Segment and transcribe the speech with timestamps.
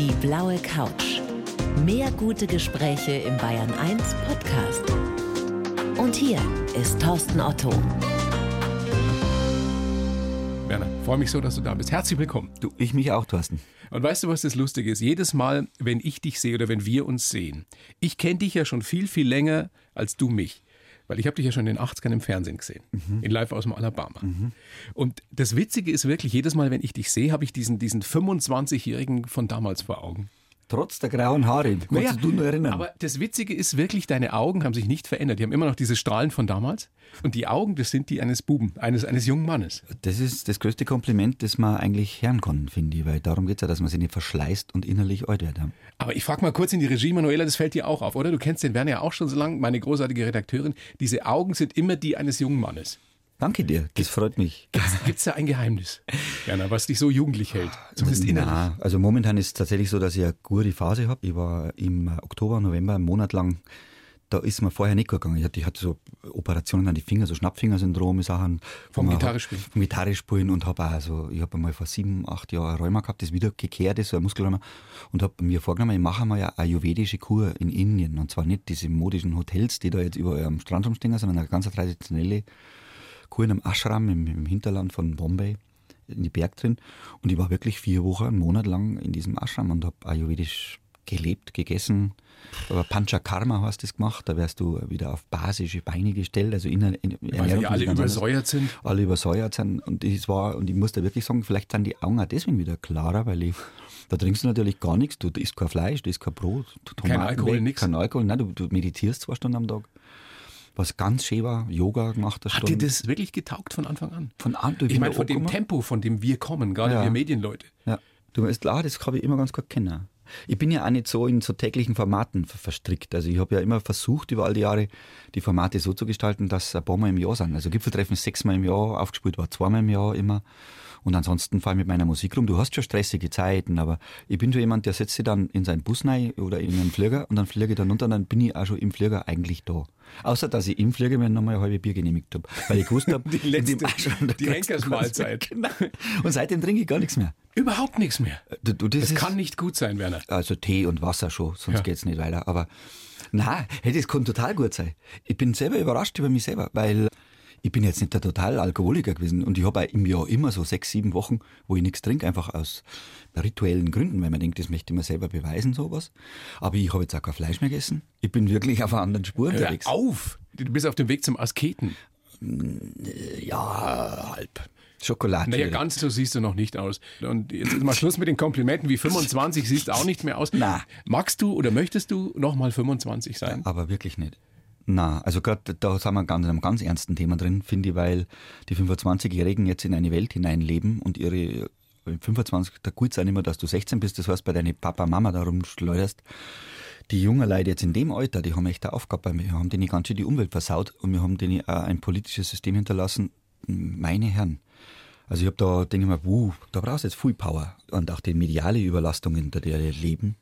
[0.00, 1.20] Die blaue Couch.
[1.84, 4.82] Mehr gute Gespräche im Bayern 1 Podcast.
[5.98, 6.40] Und hier
[6.74, 7.68] ist Thorsten Otto.
[10.68, 11.92] Werner, freue mich so, dass du da bist.
[11.92, 12.50] Herzlich willkommen.
[12.60, 13.60] Du, ich mich auch, Thorsten.
[13.90, 15.00] Und weißt du, was das Lustige ist?
[15.00, 17.66] Jedes Mal, wenn ich dich sehe oder wenn wir uns sehen,
[18.00, 20.62] ich kenne dich ja schon viel, viel länger als du mich.
[21.10, 22.84] Weil ich habe dich ja schon in den 80ern im Fernsehen gesehen.
[22.92, 23.24] Mhm.
[23.24, 24.20] In Live aus dem Alabama.
[24.22, 24.52] Mhm.
[24.94, 28.00] Und das Witzige ist wirklich, jedes Mal, wenn ich dich sehe, habe ich diesen, diesen
[28.00, 30.30] 25-Jährigen von damals vor Augen.
[30.70, 31.70] Trotz der grauen Haare.
[31.76, 32.72] Kannst Naja, du nur erinnern?
[32.72, 35.40] Aber das Witzige ist wirklich, deine Augen haben sich nicht verändert.
[35.40, 36.88] Die haben immer noch diese Strahlen von damals.
[37.24, 39.82] Und die Augen, das sind die eines Buben, eines, eines jungen Mannes.
[40.02, 43.04] das ist das größte Kompliment, das man eigentlich hören kann, finde ich.
[43.04, 45.60] Weil darum geht es ja, dass man sich nicht verschleißt und innerlich alt wird.
[45.98, 48.30] Aber ich frage mal kurz in die Regie, Manuela, das fällt dir auch auf, oder?
[48.30, 50.74] Du kennst den Werner ja auch schon so lange, meine großartige Redakteurin.
[51.00, 53.00] Diese Augen sind immer die eines jungen Mannes.
[53.40, 54.68] Danke dir, das freut mich.
[55.06, 56.02] Gibt es da ein Geheimnis,
[56.46, 57.70] Werner, was dich so jugendlich hält?
[57.94, 58.50] Zumindest innerlich.
[58.52, 61.26] Na, also momentan ist es tatsächlich so, dass ich eine gute Phase habe.
[61.26, 63.58] Ich war im Oktober, November, einen Monat lang,
[64.28, 65.38] da ist mir vorher nicht gut gegangen.
[65.38, 65.96] Ich hatte, ich hatte so
[66.32, 68.60] Operationen an die Finger, so Schnappfingersyndrome, Sachen.
[68.92, 69.64] Vom man- Gitarrespielen?
[69.72, 73.22] Vom Gitarrespielen und habe auch so, ich habe einmal vor sieben, acht Jahren Rheuma gehabt,
[73.22, 74.60] das wieder gekehrt ist, so ein Muskelrheuma,
[75.12, 78.18] und habe mir vorgenommen, ich mache mal ja eine ayurvedische Kur in Indien.
[78.18, 81.48] Und zwar nicht diese modischen Hotels, die da jetzt überall am Strand rumstehen, sondern eine
[81.48, 82.44] ganz traditionelle
[83.30, 85.56] Kur in einem Ashram im, im Hinterland von Bombay
[86.08, 86.76] in die Berg drin.
[87.22, 90.80] Und ich war wirklich vier Wochen, einen Monat lang in diesem Ashram und habe ayurvedisch
[91.06, 92.12] gelebt, gegessen.
[92.68, 96.68] Aber Panchakarma hast du das gemacht, da wärst du wieder auf basische Beine gestellt, also
[96.68, 98.70] in, in, Weil wir alle übersäuert sind.
[98.82, 99.80] alle übersäuert sind.
[99.80, 102.58] Und es war, und ich muss da wirklich sagen, vielleicht sind die Augen auch deswegen
[102.58, 103.54] wieder klarer, weil ich,
[104.08, 106.94] da trinkst du natürlich gar nichts, du isst kein Fleisch, du isst kein Brot, du
[106.94, 107.80] Kein Alkohol, weg, nix.
[107.80, 109.84] Kein Alkohol, nein, du, du meditierst zwei Stunden am Tag.
[110.80, 112.86] Was ganz schön war, Yoga gemacht, Hat dir Stunde.
[112.86, 114.30] das wirklich getaugt von Anfang an?
[114.38, 115.46] Von an, du, ich meine, von dem.
[115.46, 117.02] Tempo, von dem wir kommen, gerade Ja.
[117.02, 117.66] wir Medienleute.
[117.84, 117.98] Ja,
[118.32, 120.08] du ist klar, das habe ich immer ganz gut kennen.
[120.46, 123.14] Ich bin ja auch nicht so in so täglichen Formaten ver- verstrickt.
[123.14, 124.88] Also ich habe ja immer versucht, über all die Jahre
[125.34, 127.54] die Formate so zu gestalten, dass ein paar Mal im Jahr sind.
[127.54, 130.42] Also Gipfeltreffen sechsmal im Jahr, aufgespielt war zweimal im Jahr immer.
[131.02, 132.46] Und ansonsten fahre ich mit meiner Musik rum.
[132.46, 135.64] Du hast schon stressige Zeiten, aber ich bin schon jemand, der setzt sich dann in
[135.64, 138.26] seinen Bus rein oder in einen Flieger und dann fliege ich dann runter und dann
[138.26, 139.84] bin ich auch schon im Flieger eigentlich da.
[140.24, 142.48] Außer, dass ich im Flieger mir nochmal ein halbes Bier genehmigt habe.
[142.68, 143.76] Weil ich gewusst habe, Die letzte-
[144.38, 145.48] die Henkersmahlzeit.
[145.50, 145.68] Genau.
[146.24, 147.34] Und seitdem trinke ich gar nichts mehr.
[147.54, 148.40] Überhaupt nichts mehr.
[148.62, 150.20] Du, du, das Das ist- kann nicht gut sein, Werner.
[150.28, 151.82] also Tee und Wasser schon, sonst Ja.
[151.82, 152.46] geht's nicht weiter.
[152.48, 152.66] Aber
[153.32, 154.94] na, hey, das kann total gut sein.
[155.24, 157.08] Ich bin selber überrascht über mich selber, weil
[157.62, 160.64] ich bin jetzt nicht der total Alkoholiker gewesen und ich habe im Jahr immer so
[160.64, 162.82] sechs, sieben Wochen, wo ich nichts trinke, einfach aus
[163.36, 166.10] rituellen Gründen, weil man denkt, das möchte ich mir selber beweisen, sowas.
[166.60, 168.02] Aber ich habe jetzt auch kein Fleisch mehr gegessen.
[168.20, 169.86] Ich bin wirklich auf einer anderen Spur Hör unterwegs.
[169.86, 170.38] auf!
[170.54, 171.96] Du bist auf dem Weg zum Asketen.
[173.40, 174.68] Ja, halb.
[175.02, 175.50] Schokolade.
[175.50, 177.00] Naja, ganz so siehst du noch nicht aus.
[177.22, 178.88] Und jetzt ist mal Schluss mit den Komplimenten.
[178.88, 180.50] Wie 25 siehst du auch nicht mehr aus.
[180.52, 180.82] Na.
[181.06, 183.64] Magst du oder möchtest du noch mal 25 sein?
[183.64, 184.38] Aber wirklich nicht.
[184.86, 187.94] Na, also gerade da sind wir ganz, in einem ganz ernsten Thema drin, finde ich,
[187.94, 188.26] weil
[188.68, 191.70] die 25-Jährigen jetzt in eine Welt hineinleben und ihre
[192.04, 195.32] 25, da gut sein immer, dass du 16 bist, das heißt, bei deinen Papa, Mama
[195.32, 196.22] da rumschleuderst.
[197.10, 199.86] Die jungen Leute jetzt in dem Alter, die haben echt eine Aufgabe, wir haben denen
[199.86, 203.30] ganz schön die Umwelt versaut und wir haben denen auch ein politisches System hinterlassen.
[203.66, 204.60] Meine Herren.
[205.28, 208.10] Also ich habe da, denke ich mir, wuh, da brauchst du jetzt viel Power und
[208.10, 210.36] auch die mediale Überlastung, in der die leben.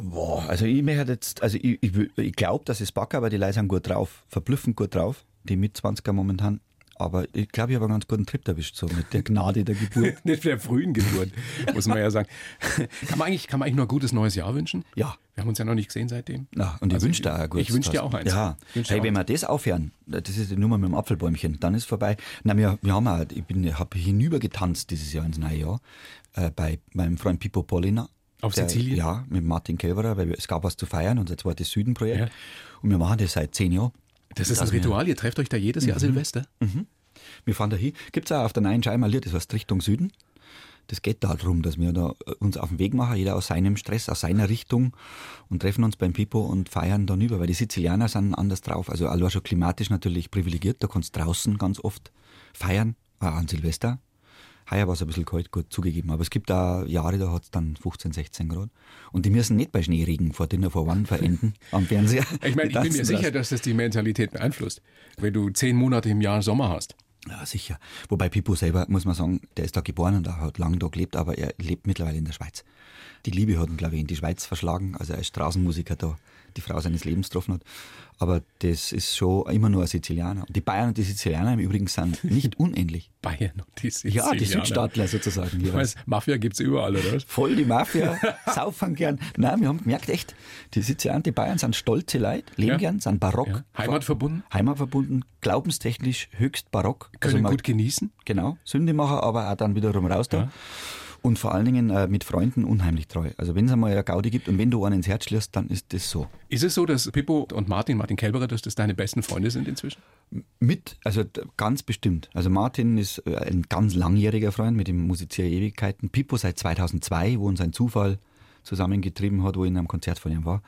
[0.00, 3.36] Boah, also ich möchte jetzt, also ich, ich, ich glaube, dass es packe, aber die
[3.36, 6.60] Leute sind gut drauf, verblüffend gut drauf, die Mitzwanziger momentan.
[7.00, 9.76] Aber ich glaube, ich habe einen ganz guten Trip erwischt, so mit der Gnade der
[9.76, 10.16] Geburt.
[10.24, 11.30] Nicht der frühen Geburt,
[11.72, 12.28] muss man ja sagen.
[13.06, 14.84] Kann man eigentlich, kann man eigentlich nur ein gutes neues Jahr wünschen?
[14.96, 15.16] Ja.
[15.34, 16.48] Wir haben uns ja noch nicht gesehen seitdem.
[16.52, 18.32] Na, und ich Also wünsche dir auch ein gutes Ich wünsche dir auch eins.
[18.32, 21.74] Ja, Ich hey, wenn wir das aufhören, das ist die Nummer mit dem Apfelbäumchen, dann
[21.74, 22.16] ist vorbei.
[22.42, 25.80] Na, wir, wir haben auch, ich bin, habe hinüber getanzt dieses Jahr ins neue Jahr,
[26.34, 28.08] äh, bei meinem Freund Pippo Pollina.
[28.40, 28.96] Auf Der- Sizilien?
[28.98, 32.20] Ja, mit Martin Kelverer, weil es gab was zu feiern, unser zweites Südenprojekt.
[32.20, 32.28] Ja.
[32.82, 33.92] Und wir machen das seit zehn Jahren.
[34.34, 35.08] Das ist ein Dass wir- Ritual.
[35.08, 36.46] Ihr trefft euch da jedes Jahr Silvester.
[37.44, 37.94] Wir fahren da hin.
[38.12, 40.12] Gibt's auch auf der neuen Scheibe ein Lied, das heißt Richtung Süden.
[40.86, 43.76] Das geht darum, dass wir da äh, uns auf den Weg machen, jeder aus seinem
[43.76, 44.96] Stress, aus seiner Richtung
[45.50, 48.88] und treffen uns beim Pipo und feiern dann über, weil die Sizilianer sind anders drauf.
[48.88, 52.10] Also allein schon klimatisch natürlich privilegiert, da kannst du draußen ganz oft
[52.54, 53.98] feiern, auch an Silvester.
[54.70, 56.10] Heuer war es ein bisschen kalt, gut zugegeben.
[56.10, 58.70] Aber es gibt da Jahre, da hat's dann 15, 16 Grad.
[59.12, 62.24] Und die müssen nicht bei Schneeregen vor Dinner for One verenden am Fernseher.
[62.44, 64.82] Ich meine, ich bin mir sicher, dass das die Mentalität beeinflusst.
[65.16, 66.96] Wenn du zehn Monate im Jahr Sommer hast.
[67.28, 67.78] Ja, sicher.
[68.08, 70.88] Wobei Pippo selber, muss man sagen, der ist da geboren und er hat lange da
[70.88, 72.64] gelebt, aber er lebt mittlerweile in der Schweiz.
[73.26, 74.96] Die Liebe hat ihn, glaube ich, in die Schweiz verschlagen.
[74.96, 76.16] Also er ist Straßenmusiker da
[76.58, 77.62] die Frau seines Lebens getroffen hat.
[78.20, 80.44] Aber das ist schon immer nur ein Sizilianer.
[80.48, 83.10] Die Bayern und die Sizilianer im Übrigen sind nicht unähnlich.
[83.22, 84.32] Bayern und die Sizilianer.
[84.32, 85.64] Ja, die Südstaatler sozusagen.
[85.64, 87.20] Ich weiß, Mafia gibt es überall, oder?
[87.26, 88.18] Voll die Mafia,
[88.52, 89.20] saufen gern.
[89.36, 90.34] Nein, wir haben gemerkt, echt,
[90.74, 92.76] die Sizilianer, die Bayern sind stolze Leute, leben ja.
[92.76, 93.48] gern, sind barock.
[93.48, 93.64] Ja.
[93.78, 94.42] Heimatverbunden?
[94.52, 97.10] Heimatverbunden, glaubenstechnisch höchst barock.
[97.20, 98.10] Können also man, gut genießen?
[98.24, 100.38] Genau, Sündemacher, aber auch dann wiederum raus da.
[100.38, 100.52] Ja
[101.22, 103.30] und vor allen Dingen äh, mit Freunden unheimlich treu.
[103.36, 105.68] Also wenn es einmal eine Gaudi gibt und wenn du einen ins Herz schließt, dann
[105.68, 106.28] ist das so.
[106.48, 109.68] Ist es so, dass Pippo und Martin, Martin Kelberer, dass das deine besten Freunde sind
[109.68, 110.00] inzwischen?
[110.60, 111.24] Mit, also
[111.56, 112.30] ganz bestimmt.
[112.34, 116.10] Also Martin ist äh, ein ganz langjähriger Freund, mit dem musiziere Ewigkeiten.
[116.10, 118.18] Pippo seit 2002, wo uns ein Zufall
[118.62, 120.62] zusammengetrieben hat, wo ich in einem Konzert von ihm war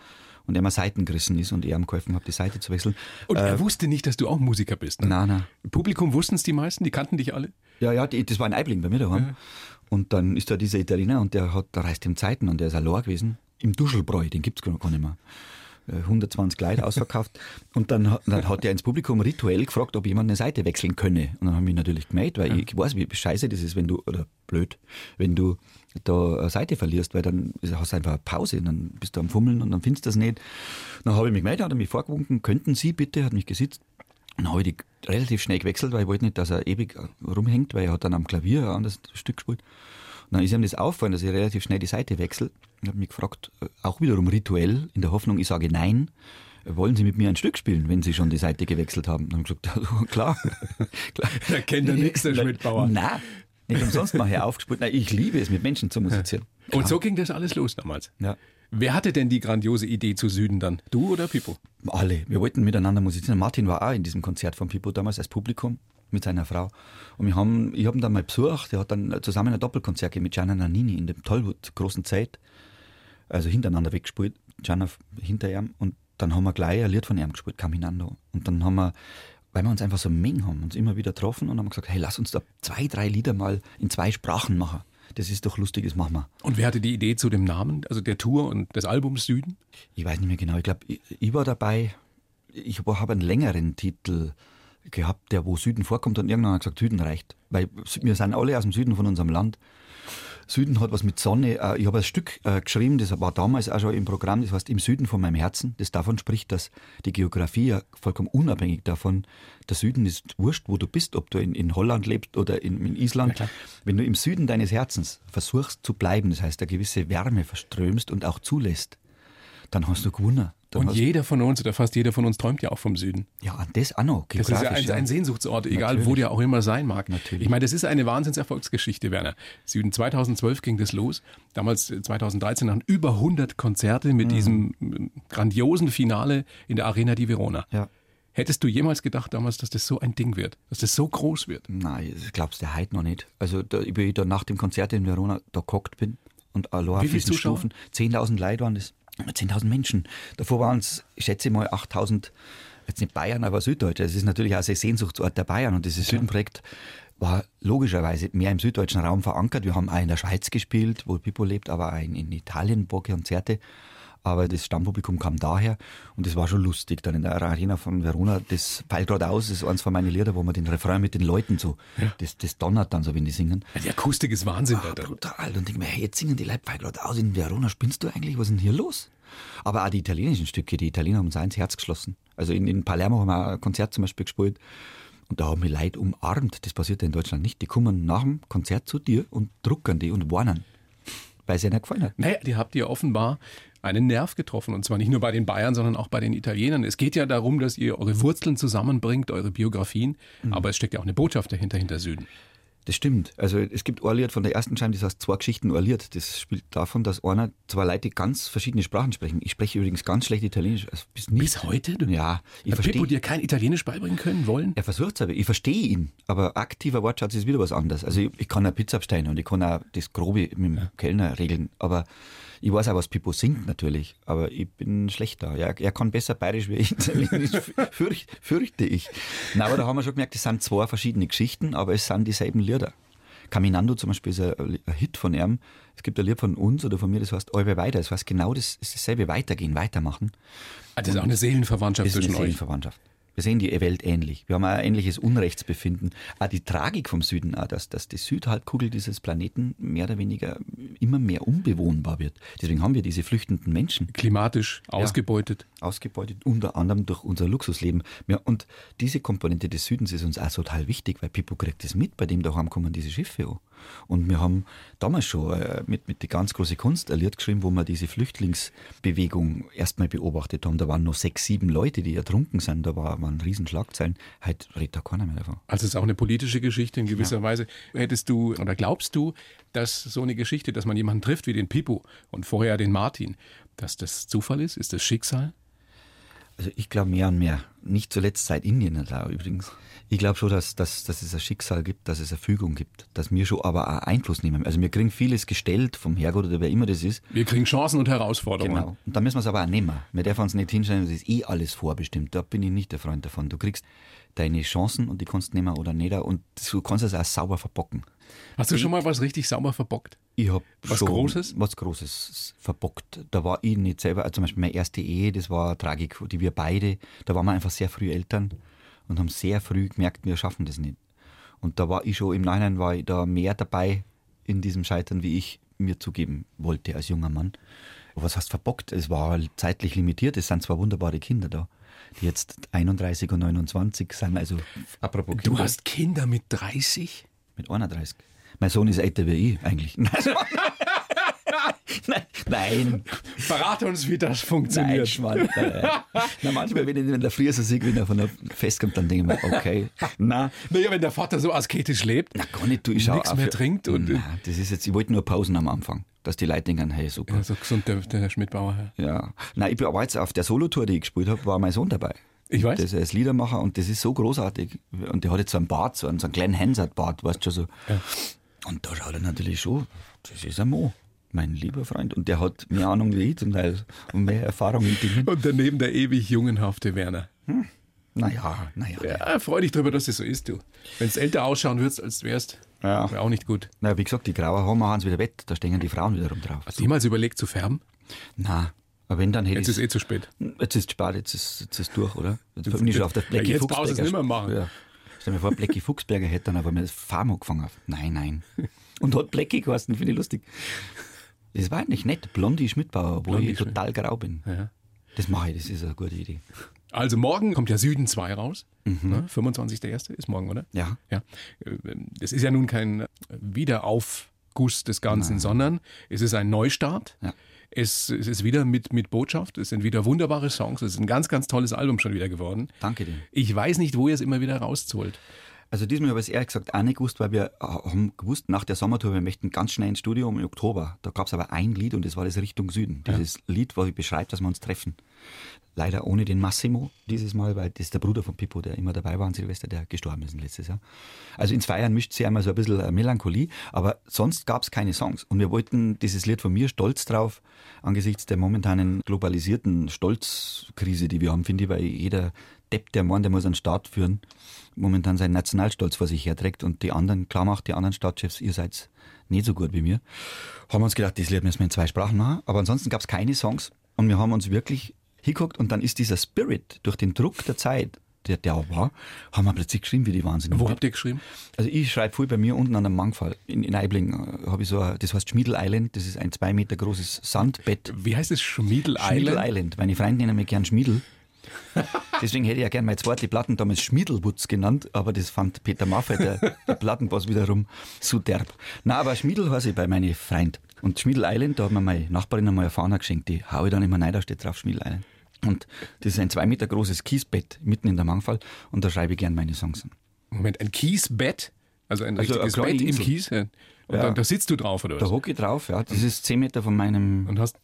[0.51, 2.97] und er mal Seiten gerissen ist und er am geholfen hat, die Seite zu wechseln.
[3.29, 5.01] Und er äh, wusste nicht, dass du auch Musiker bist.
[5.01, 5.09] Ne?
[5.09, 5.45] Nein, nein.
[5.71, 7.53] Publikum wussten es die meisten, die kannten dich alle?
[7.79, 9.23] Ja, ja, die, das war ein Eibling bei mir daheim.
[9.29, 9.37] Ja.
[9.91, 12.69] Und dann ist da dieser Italiener und der hat, der reist im Zeiten und der
[12.69, 13.39] ist allein gewesen.
[13.59, 15.19] Im Duschelbräu, den gibt es gar nicht mehr.
[15.93, 17.39] 120 äh, Leute ausverkauft.
[17.75, 21.31] Und dann, dann hat er ins Publikum rituell gefragt, ob jemand eine Seite wechseln könne.
[21.41, 22.65] Und dann haben wir natürlich gemeldet, weil ja.
[22.65, 24.79] ich weiß, wie scheiße das ist, wenn du, oder blöd,
[25.19, 25.57] wenn du
[26.05, 29.21] da eine Seite verlierst, weil dann hast du einfach eine Pause und dann bist du
[29.21, 30.41] am Fummeln und dann findest du das nicht.
[31.05, 33.83] Dann habe ich mich gemeldet, hat er mich vorgewunken, könnten Sie bitte, hat mich gesitzt.
[34.41, 37.75] Dann habe ich die relativ schnell gewechselt, weil ich wollte nicht, dass er ewig rumhängt,
[37.75, 39.63] weil er hat dann am Klavier ein anderes Stück gespielt.
[40.31, 42.51] Und dann ist ihm das aufgefallen, dass ich relativ schnell die Seite wechsle.
[42.83, 46.11] Ich habe mich gefragt, äh, auch wiederum rituell, in der Hoffnung, ich sage nein.
[46.65, 49.29] Wollen Sie mit mir ein Stück spielen, wenn Sie schon die Seite gewechselt haben?
[49.29, 50.39] Dann habe ich gesagt, ja, klar.
[51.15, 51.31] klar.
[51.49, 52.87] Da kennt er nichts, der Schmidtbauer.
[52.87, 53.21] Nein,
[53.69, 54.81] nicht umsonst mache ich aufgespielt.
[54.81, 56.45] Nein, ich liebe es, mit Menschen zu musizieren.
[56.69, 56.83] Klar.
[56.83, 58.13] Und so ging das alles los damals?
[58.19, 58.37] Ja.
[58.71, 60.81] Wer hatte denn die grandiose Idee zu Süden dann?
[60.91, 61.57] Du oder Pippo?
[61.89, 62.23] Alle.
[62.29, 63.39] Wir wollten miteinander musizieren.
[63.39, 65.79] Martin war auch in diesem Konzert von Pippo damals als Publikum
[66.13, 66.69] mit seiner Frau.
[67.17, 68.73] Und wir haben, ich habe ihn dann mal besucht.
[68.73, 72.39] Der hat dann zusammen ein Doppelkonzert mit Gianna Nannini in dem Tollwood großen Zeit.
[73.29, 74.35] Also hintereinander weggespielt.
[74.63, 74.89] Gianna
[75.21, 75.75] hinter ihm.
[75.79, 78.17] Und dann haben wir gleich ein Lied von ihm gespielt, Caminando.
[78.33, 78.93] Und dann haben wir,
[79.53, 81.99] weil wir uns einfach so mengen haben, uns immer wieder getroffen und haben gesagt, hey,
[81.99, 84.83] lass uns da zwei, drei Lieder mal in zwei Sprachen machen.
[85.15, 86.29] Das ist doch lustig, das machen wir.
[86.43, 89.57] Und wer hatte die Idee zu dem Namen, also der Tour und des Albums Süden?
[89.95, 90.57] Ich weiß nicht mehr genau.
[90.57, 91.95] Ich glaube, ich, ich, war dabei.
[92.53, 94.33] Ich habe einen längeren Titel
[94.91, 97.37] gehabt, der wo Süden vorkommt und irgendwann hat gesagt, Süden reicht.
[97.51, 97.69] Weil
[98.03, 99.59] wir sind alle aus dem Süden von unserem Land.
[100.51, 101.61] Süden hat was mit Sonne.
[101.61, 104.53] Äh, ich habe ein Stück äh, geschrieben, das war damals auch schon im Programm, das
[104.53, 105.75] heißt Im Süden von meinem Herzen.
[105.79, 106.71] Das davon spricht, dass
[107.05, 109.27] die Geografie ja vollkommen unabhängig davon,
[109.69, 112.85] der Süden ist wurscht, wo du bist, ob du in, in Holland lebst oder in,
[112.85, 113.39] in Island.
[113.39, 113.49] Ja,
[113.85, 118.11] Wenn du im Süden deines Herzens versuchst zu bleiben, das heißt, eine gewisse Wärme verströmst
[118.11, 118.99] und auch zulässt,
[119.71, 120.51] dann hast du gewonnen.
[120.71, 123.27] Dann und jeder von uns oder fast jeder von uns träumt ja auch vom Süden.
[123.43, 124.27] Ja, das auch noch.
[124.29, 126.07] Das ist ja ein, ein Sehnsuchtsort, egal Natürlich.
[126.07, 127.09] wo der auch immer sein mag.
[127.09, 127.43] Natürlich.
[127.43, 129.35] Ich meine, das ist eine Wahnsinnserfolgsgeschichte, Werner.
[129.65, 131.23] Süden 2012 ging das los.
[131.55, 134.35] Damals 2013 äh, waren über 100 Konzerte mit mhm.
[134.35, 137.67] diesem äh, grandiosen Finale in der Arena di Verona.
[137.73, 137.89] Ja.
[138.33, 141.49] Hättest du jemals gedacht damals, dass das so ein Ding wird, dass das so groß
[141.49, 141.69] wird?
[141.69, 143.27] Nein, das glaubst du heute noch nicht.
[143.41, 146.17] Also, da, ich da nach dem Konzert in Verona da gehockt bin
[146.53, 148.95] und allein auf diesen Stufen, 10.000 Leute waren das.
[149.29, 150.09] 10.000 Menschen.
[150.37, 152.31] Davor waren es, ich schätze mal, 8.000,
[152.87, 154.03] jetzt nicht Bayern, aber Süddeutsche.
[154.03, 156.13] Das ist natürlich auch ein Sehnsuchtsort der Bayern und dieses ja.
[156.13, 156.63] Südenprojekt
[157.19, 159.65] war logischerweise mehr im süddeutschen Raum verankert.
[159.65, 163.03] Wir haben auch in der Schweiz gespielt, wo Pippo lebt, aber auch in, Italien paar
[163.03, 163.59] Konzerte
[164.23, 165.77] aber das Stammpublikum kam daher
[166.17, 167.03] und es war schon lustig.
[167.03, 170.11] Dann in der Arena von Verona, das fällt gerade aus, das ist eins von meinen
[170.11, 172.13] Lieder, wo man den Refrain mit den Leuten so, ja.
[172.19, 173.65] das, das donnert dann so, wenn die singen.
[173.75, 174.79] Ja, die Akustik ist Wahnsinn.
[174.83, 175.53] Ah, brutal.
[175.57, 178.39] Und ich mir, hey, jetzt singen die Leute gerade aus in Verona, spinnst du eigentlich,
[178.39, 179.11] was ist denn hier los?
[179.65, 182.17] Aber auch die italienischen Stücke, die Italiener haben uns ins Herz geschlossen.
[182.37, 184.59] Also in, in Palermo haben wir ein Konzert zum Beispiel gespielt.
[185.29, 186.67] Und da haben wir Leute umarmt.
[186.67, 187.63] Das passiert ja in Deutschland nicht.
[187.63, 190.65] Die kommen nach dem Konzert zu dir und drucken die und warnen,
[191.47, 192.19] weil es ihnen gefallen hat.
[192.19, 193.39] Naja, die habt ihr offenbar
[193.83, 194.75] einen Nerv getroffen.
[194.75, 196.85] Und zwar nicht nur bei den Bayern, sondern auch bei den Italienern.
[196.85, 200.17] Es geht ja darum, dass ihr eure Wurzeln zusammenbringt, eure Biografien.
[200.43, 200.53] Mhm.
[200.53, 202.27] Aber es steckt ja auch eine Botschaft dahinter, hinter Süden.
[202.87, 203.33] Das stimmt.
[203.37, 206.15] Also es gibt Lied von der ersten Scheibe, das heißt zwei Geschichten Lied.
[206.15, 209.41] Das spielt davon, dass einer zwei Leute ganz verschiedene Sprachen sprechen.
[209.43, 210.89] Ich spreche übrigens ganz schlecht Italienisch.
[210.91, 211.95] Also bis, bis, heute?
[211.99, 212.07] Du?
[212.07, 212.41] Ja.
[212.65, 214.73] Ich Hat Pippo dir kein Italienisch beibringen können wollen?
[214.77, 215.33] Er versucht es aber.
[215.33, 216.11] Ich verstehe ihn.
[216.27, 218.03] Aber aktiver Wortschatz ist wieder was anderes.
[218.03, 220.77] Also ich, ich kann eine Pizza bestellen und ich kann auch das Grobe mit dem
[220.79, 220.93] ja.
[220.97, 221.69] Kellner regeln.
[221.79, 222.05] Aber
[222.61, 225.57] ich weiß auch, was Pippo singt natürlich, aber ich bin schlechter.
[225.57, 226.89] Ja, er kann besser bayerisch wie ich,
[227.91, 229.09] fürcht, fürchte ich.
[229.55, 232.25] Na, aber da haben wir schon gemerkt, es sind zwei verschiedene Geschichten, aber es sind
[232.25, 232.93] dieselben Lieder.
[233.49, 235.59] Caminando zum Beispiel ist ein, ein Hit von ihm.
[235.97, 237.99] Es gibt ein Lied von uns oder von mir, das heißt Albe weiter.
[237.99, 240.33] Das heißt genau das, ist dasselbe Weitergehen, weitermachen.
[240.95, 242.37] Ah, das ist auch eine Seelenverwandtschaft zwischen euch.
[242.37, 243.01] Seelenverwandtschaft.
[243.35, 244.45] Wir sehen die Welt ähnlich.
[244.47, 246.11] Wir haben ein ähnliches Unrechtsbefinden.
[246.39, 250.59] Auch die Tragik vom Süden, auch, dass, dass die Südhalbkugel dieses Planeten mehr oder weniger
[250.99, 252.39] immer mehr unbewohnbar wird.
[252.61, 254.13] Deswegen haben wir diese flüchtenden Menschen.
[254.13, 255.67] Klimatisch ausgebeutet.
[255.81, 258.03] Ja, ausgebeutet, unter anderem durch unser Luxusleben.
[258.27, 258.67] Ja, und
[259.01, 262.27] diese Komponente des Südens ist uns auch total wichtig, weil Pippo kriegt das mit, bei
[262.27, 263.59] dem daheim kommen diese Schiffe an.
[264.07, 264.65] Und wir haben
[264.99, 269.71] damals schon äh, mit, mit die ganz große Kunst Lied geschrieben, wo wir diese Flüchtlingsbewegung
[269.75, 270.79] erstmal beobachtet haben.
[270.79, 272.85] Da waren nur sechs, sieben Leute, die ertrunken sind.
[272.85, 274.17] Da war, waren Riesenschlagzeilen.
[274.45, 275.57] Heute redet da keiner mehr davon.
[275.67, 277.43] Also es ist auch eine politische Geschichte in gewisser ja.
[277.43, 277.67] Weise.
[277.93, 279.35] Hättest du oder glaubst du,
[279.73, 283.37] dass so eine Geschichte, dass man jemanden trifft wie den Pippo und vorher den Martin,
[283.77, 284.77] dass das Zufall ist?
[284.77, 285.53] Ist das Schicksal?
[286.61, 287.65] Also ich glaube mehr und mehr.
[287.81, 289.73] Nicht zuletzt seit Indien da übrigens.
[290.11, 293.07] Ich glaube schon, dass, dass, dass es ein Schicksal gibt, dass es eine Fügung gibt,
[293.15, 294.67] dass wir schon aber auch Einfluss nehmen.
[294.67, 297.23] Also wir kriegen vieles gestellt vom Herrgott oder wer immer das ist.
[297.31, 298.75] Wir kriegen Chancen und Herausforderungen.
[298.75, 298.97] Genau.
[299.07, 299.97] Und da müssen wir es aber auch nehmen.
[300.13, 302.35] Wir dürfen uns nicht hinstellen, das ist eh alles vorbestimmt.
[302.35, 303.49] Da bin ich nicht der Freund davon.
[303.49, 303.83] Du kriegst
[304.35, 306.13] deine Chancen und die kannst du nehmen oder nicht.
[306.13, 308.03] Und du kannst es auch sauber verbocken.
[308.59, 310.19] Hast du schon mal was richtig sauber verbockt?
[310.43, 311.55] Ich habe was Großes?
[311.59, 313.21] Was Großes verbockt.
[313.31, 316.41] Da war ich nicht selber, also zum Beispiel meine erste Ehe, das war Tragik, die
[316.41, 318.51] wir beide, da waren wir einfach sehr früh Eltern
[319.09, 320.97] und haben sehr früh gemerkt, wir schaffen das nicht.
[321.61, 324.05] Und da war ich schon, im Nachhinein war ich da mehr dabei
[324.45, 327.53] in diesem Scheitern, wie ich mir zugeben wollte als junger Mann.
[328.15, 328.93] Was heißt verbockt?
[328.93, 331.69] Es war zeitlich limitiert, es sind zwar wunderbare Kinder da,
[332.21, 334.57] die jetzt 31 und 29 sind, also
[335.01, 335.51] apropos Kinder.
[335.51, 337.27] Du hast Kinder mit 30?
[337.57, 338.17] Mit 31.
[338.61, 339.99] Mein Sohn ist älter wie ich eigentlich.
[342.07, 343.05] nein, nein.
[343.39, 344.99] Verrate uns, wie das funktioniert.
[344.99, 345.49] Nein, Schmarrn,
[346.43, 348.97] Na, manchmal, wenn ich in der Früh so sehe, wenn er von der Fest kommt,
[348.97, 349.89] dann denke ich mir, okay.
[350.19, 353.51] Na, naja, wenn der Vater so asketisch lebt, na, gar nicht, du, ich nichts mehr
[353.51, 353.89] trinkt.
[353.89, 356.91] Und na, das ist jetzt, ich wollte nur Pausen am Anfang dass die Leute denken,
[356.91, 357.37] hey, super.
[357.37, 358.93] Ja, so gesund der, der Schmidtbauer.
[358.99, 359.07] Ja.
[359.07, 359.35] ja.
[359.55, 362.15] Nein, ich war jetzt auf der Solotour, die ich gespielt habe, war mein Sohn dabei.
[362.51, 362.81] Ich weiß.
[362.81, 364.79] Das ist Liedermacher und das ist so großartig.
[365.13, 367.51] Und der hat jetzt so einen Bart, so einen, so einen kleinen Hansard-Bart, weißt du
[367.51, 367.67] schon so.
[367.89, 368.01] Ja.
[368.67, 369.87] Und da schaut er natürlich schon,
[370.23, 370.93] das ist ein Mo
[371.33, 372.15] mein lieber Freund.
[372.15, 373.79] Und der hat mehr Ahnung wie ich zum Teil
[374.13, 375.29] und mehr Erfahrung in Dingen.
[375.29, 377.29] Und daneben der ewig jungenhafte Werner.
[377.47, 377.67] Hm.
[378.15, 378.99] Naja, naja.
[379.03, 380.59] Ja, freu dich darüber, dass es so ist, du.
[380.99, 383.11] Wenn es älter ausschauen würdest, als wärst, ja.
[383.11, 383.71] wäre auch nicht gut.
[383.81, 386.63] Na, wie gesagt, die grauen Haare machen wieder wett, da stehen die Frauen wiederum drauf.
[386.67, 387.81] Hast du jemals überlegt zu färben?
[388.37, 388.73] Na,
[389.07, 390.29] aber wenn dann hätte Jetzt ist eh zu spät.
[390.59, 392.39] Jetzt ist es spät, jetzt ist, jetzt ist durch, oder?
[392.57, 394.53] Jetzt, bin ich schon auf der Blackie ja, Jetzt brauchst du es nicht mehr machen.
[394.55, 394.69] Ja.
[395.21, 397.69] Stell mir vor, Blackie Fuchsberger hätte dann aber mir das Farm angefangen.
[397.87, 398.43] Nein, nein.
[399.01, 400.43] Und hat Blackie geheißen, finde ich lustig.
[401.53, 402.33] Das war nicht nett.
[402.33, 404.43] Blondie Schmidtbauer, wo Blondie ich total grau bin.
[404.47, 404.71] Ja.
[405.17, 406.41] Das mache ich, das ist eine gute Idee.
[406.93, 408.67] Also morgen kommt ja Süden 2 raus.
[408.85, 408.99] Mhm.
[409.03, 409.25] Ne?
[409.29, 410.13] 25.01.
[410.15, 410.65] ist morgen, oder?
[410.73, 410.97] Ja.
[411.11, 411.23] ja.
[412.19, 415.41] Das ist ja nun kein Wiederaufguss des Ganzen, Nein.
[415.41, 417.17] sondern es ist ein Neustart.
[417.21, 417.35] Ja.
[417.73, 421.07] Es, es, ist wieder mit, mit Botschaft, es sind wieder wunderbare Songs, es ist ein
[421.07, 422.69] ganz, ganz tolles Album schon wieder geworden.
[422.81, 423.15] Danke dir.
[423.31, 425.19] Ich weiß nicht, wo ihr es immer wieder rausholt.
[425.73, 428.65] Also diesmal habe ich es ehrlich gesagt auch nicht gewusst, weil wir haben gewusst, nach
[428.65, 430.99] der Sommertour, wir möchten ganz schnell ins Studio im Oktober.
[431.03, 433.05] Da gab es aber ein Lied und das war das Richtung Süden.
[433.07, 433.41] Dieses ja.
[433.55, 434.97] Lied, wo ich beschreibt, dass wir uns treffen.
[435.77, 438.93] Leider ohne den Massimo dieses Mal, weil das ist der Bruder von Pippo, der immer
[438.93, 440.81] dabei war an Silvester, der gestorben ist letztes Jahr.
[441.37, 444.93] Also ins Feiern mischt sich einmal so ein bisschen Melancholie, aber sonst gab es keine
[444.93, 445.23] Songs.
[445.23, 447.43] Und wir wollten dieses Lied von mir stolz drauf,
[447.83, 452.33] angesichts der momentanen globalisierten Stolzkrise, die wir haben, finde ich, weil jeder
[452.73, 454.21] Depp, der Mann, der muss einen Staat führen,
[454.77, 458.53] momentan seinen Nationalstolz vor sich herträgt und die anderen, klar macht, die anderen Staatschefs, ihr
[458.53, 458.89] seid
[459.29, 460.01] nicht so gut wie mir,
[460.69, 462.43] haben wir uns gedacht, das Lied müssen wir in zwei Sprachen machen.
[462.47, 465.99] Aber ansonsten gab es keine Songs und wir haben uns wirklich hinguckt und dann ist
[465.99, 468.91] dieser Spirit durch den Druck der Zeit, der da war,
[469.33, 470.59] haben wir plötzlich geschrieben wie die Wahnsinn.
[470.61, 471.21] Wo habt ihr geschrieben?
[471.57, 473.37] Also ich schreibe voll bei mir unten an einem Mangfall.
[473.47, 476.31] In, in Eibling äh, habe ich so, ein, das heißt Schmiedel Island, das ist ein
[476.31, 477.93] zwei Meter großes Sandbett.
[477.97, 479.13] Wie heißt es Schmiedel Island?
[479.13, 479.79] Schmiedel Island.
[479.79, 481.01] Meine Freunde nennen mich gern Schmiedel.
[482.21, 485.87] Deswegen hätte ich ja gerne meine zweite Platten damals Schmiedelwutz genannt, aber das fand Peter
[485.87, 487.67] Maffei, der, der Plattenboss, wiederum
[488.01, 488.53] zu derb.
[488.85, 490.61] Na, aber Schmiedel heiße ich bei meinen Freund.
[490.83, 493.71] Und Schmiedel Island, da hat mir meine Nachbarin einmal eine Fahne geschenkt, die haue ich
[493.71, 495.05] dann immer rein, da steht drauf Schmiedel Island.
[495.47, 495.67] Und
[496.01, 498.39] das ist ein zwei Meter großes Kiesbett mitten in der Mangfall
[498.71, 499.91] und da schreibe ich gerne meine Songs an.
[500.31, 501.53] Moment, ein Kiesbett?
[501.89, 503.31] Also ein also richtiges Bett im Kies?
[503.91, 504.03] Und ja.
[504.05, 505.03] da, da, sitzt du drauf, oder was?
[505.03, 505.83] Da hocke ich drauf, ja.
[505.83, 507.27] Das ist zehn Meter von meinem...
[507.29, 507.57] Und hast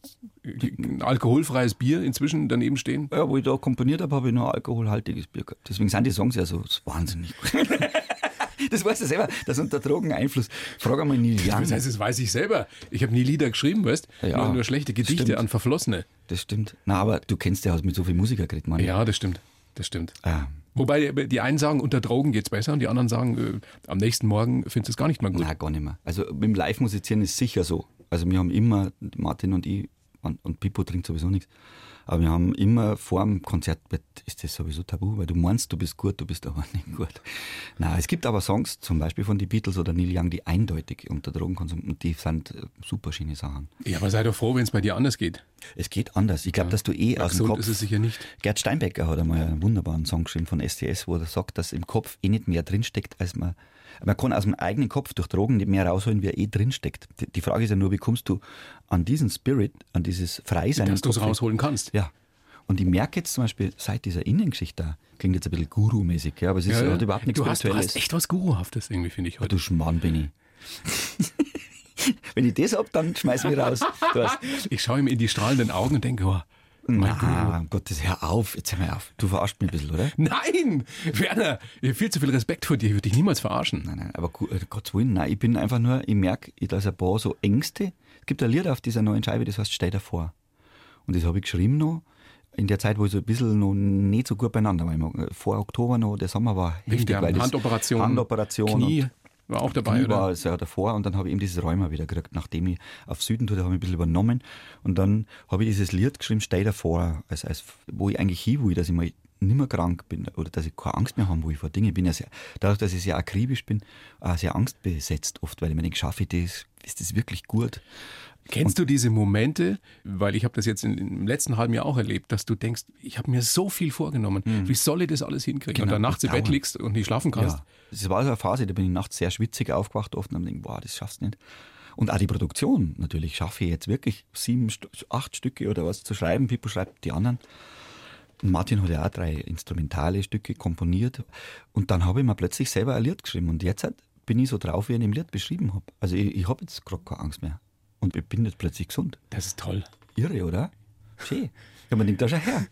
[0.45, 3.09] ein alkoholfreies Bier inzwischen daneben stehen?
[3.13, 5.69] Ja, wo ich da komponiert habe, habe ich nur alkoholhaltiges Bier gehabt.
[5.69, 7.33] Deswegen sind die Songs ja so wahnsinnig
[8.71, 10.49] Das weißt du selber, das unter Drogeneinfluss.
[10.79, 11.61] Frag einmal Neil Young.
[11.61, 12.67] Das heißt, das weiß ich selber.
[12.91, 15.39] Ich habe nie Lieder geschrieben, weißt ja, nur, nur schlechte Gedichte stimmt.
[15.39, 16.05] an Verflossene.
[16.27, 16.75] Das stimmt.
[16.87, 18.81] Na, aber du kennst ja mit so vielen Musikern geredet, Mann.
[18.81, 19.39] Ja, das stimmt.
[19.77, 20.15] Das stimmt.
[20.23, 20.47] Ah.
[20.77, 24.27] Wobei die einen sagen, unter Drogen geht's besser und die anderen sagen, äh, am nächsten
[24.27, 25.41] Morgen findest du es gar nicht mehr gut.
[25.41, 25.99] Nein, gar nicht mehr.
[26.05, 27.87] Also mit dem Live-Musizieren ist sicher so.
[28.11, 29.89] Also wir haben immer, Martin und ich,
[30.23, 31.49] und, und Pippo trinkt sowieso nichts,
[32.05, 33.81] Aber wir haben immer vor dem Konzert,
[34.27, 37.21] ist das sowieso tabu, weil du meinst, du bist gut, du bist aber nicht gut.
[37.79, 41.11] Na, es gibt aber Songs, zum Beispiel von den Beatles oder Neil Young, die eindeutig
[41.11, 43.69] unter Drogenkonsum, und die sind äh, super schöne Sachen.
[43.85, 45.45] Ja, aber sei doch froh, wenn es bei dir anders geht.
[45.75, 46.47] Es geht anders.
[46.47, 46.73] Ich glaube, ja.
[46.73, 47.59] dass du eh aus dem Kopf.
[47.59, 48.19] ist es sicher nicht.
[48.41, 51.87] Gerd Steinbecker hat einmal einen wunderbaren Song geschrieben von STS, wo er sagt, dass im
[51.87, 53.55] Kopf eh nicht mehr drinsteckt, als man
[54.05, 57.09] man kann aus dem eigenen Kopf durch Drogen nicht mehr rausholen, wie er eh drinsteckt.
[57.35, 58.41] Die Frage ist ja nur, wie kommst du
[58.89, 60.89] an diesen Spirit, an dieses Freisein?
[60.89, 61.95] Dass du es rausholen kannst.
[61.95, 62.11] Ja.
[62.67, 66.51] Und ich merke jetzt zum Beispiel seit dieser Innengeschichte, klingt jetzt ein bisschen Guru-mäßig, ja,
[66.51, 69.11] aber es ist, ja, hat überhaupt nichts du hast, du hast echt was Guruhaftes irgendwie,
[69.11, 69.51] finde ich heute.
[69.51, 70.29] Du Schmarrn bin ich.
[72.35, 73.81] Wenn ich das hab, dann schmeiß mich raus.
[74.71, 76.41] ich schaue ihm in die strahlenden Augen und denke, oh,
[76.89, 79.13] mein Na, um Gottes, hör auf, jetzt hör mal auf.
[79.17, 80.11] Du verarscht mich ein bisschen, oder?
[80.17, 80.85] Nein!
[81.05, 83.83] Werner, ich habe viel zu viel Respekt vor dir, ich würde dich niemals verarschen.
[83.85, 86.87] Nein, nein, aber äh, Gottes Willen, nein, ich bin einfach nur, ich merke, da ist
[86.87, 87.93] ein paar so Ängste.
[88.21, 90.33] Es gibt ein Lied auf dieser neuen Scheibe, das heißt Stell dir vor.
[91.07, 92.03] Und das habe ich geschrieben noch
[92.57, 95.29] in der Zeit, wo ich so ein bisschen noch nicht so gut beieinander war.
[95.33, 97.21] Vor Oktober noch, der Sommer war heftig.
[97.21, 99.07] Weil Handoperation, Handoperation Knie
[99.49, 100.17] war auch dabei, Knie oder?
[100.17, 102.79] war es ja davor und dann habe ich eben dieses Rheuma wieder gekriegt, nachdem ich
[103.07, 104.43] auf Süden tue, habe ich ein bisschen übernommen
[104.83, 108.41] und dann habe ich dieses Lied geschrieben, Stell dir vor, als, als, wo ich eigentlich
[108.41, 111.29] hin will, dass ich mal nicht mehr krank bin oder dass ich keine Angst mehr
[111.29, 112.07] habe, wo ich vor Dingen bin.
[112.07, 112.29] Ja sehr,
[112.61, 113.83] dadurch, dass ich sehr akribisch bin,
[114.37, 117.83] sehr angstbesetzt oft, weil ich mir denke, schaffe ich das, ist das wirklich gut?
[118.49, 121.97] Kennst du diese Momente, weil ich habe das jetzt in, im letzten halben Jahr auch
[121.97, 124.69] erlebt, dass du denkst, ich habe mir so viel vorgenommen, mhm.
[124.69, 125.75] wie soll ich das alles hinkriegen?
[125.75, 127.59] Genau, und dann nachts im Bett liegst und nicht schlafen kannst.
[127.59, 130.37] Ja, das war so eine Phase, da bin ich nachts sehr schwitzig aufgewacht oft und
[130.37, 131.39] habe gedacht, boah, das schaffst du nicht.
[131.97, 134.69] Und auch die Produktion, natürlich schaffe ich jetzt wirklich sieben,
[135.09, 136.47] acht Stücke oder was zu schreiben.
[136.47, 137.39] Pippo schreibt die anderen.
[138.43, 141.25] Und Martin hat ja auch drei instrumentale Stücke komponiert.
[141.73, 143.49] Und dann habe ich mir plötzlich selber ein Lied geschrieben.
[143.49, 143.89] Und jetzt
[144.27, 145.87] bin ich so drauf, wie ich in dem Lied beschrieben habe.
[145.99, 147.61] Also ich, ich habe jetzt gerade keine Angst mehr.
[148.01, 149.19] Und ich bin jetzt plötzlich gesund.
[149.31, 149.85] Das ist toll.
[150.17, 150.71] Irre, oder?
[151.19, 151.51] Schön.
[151.91, 152.67] Ja, man nimmt da schon her.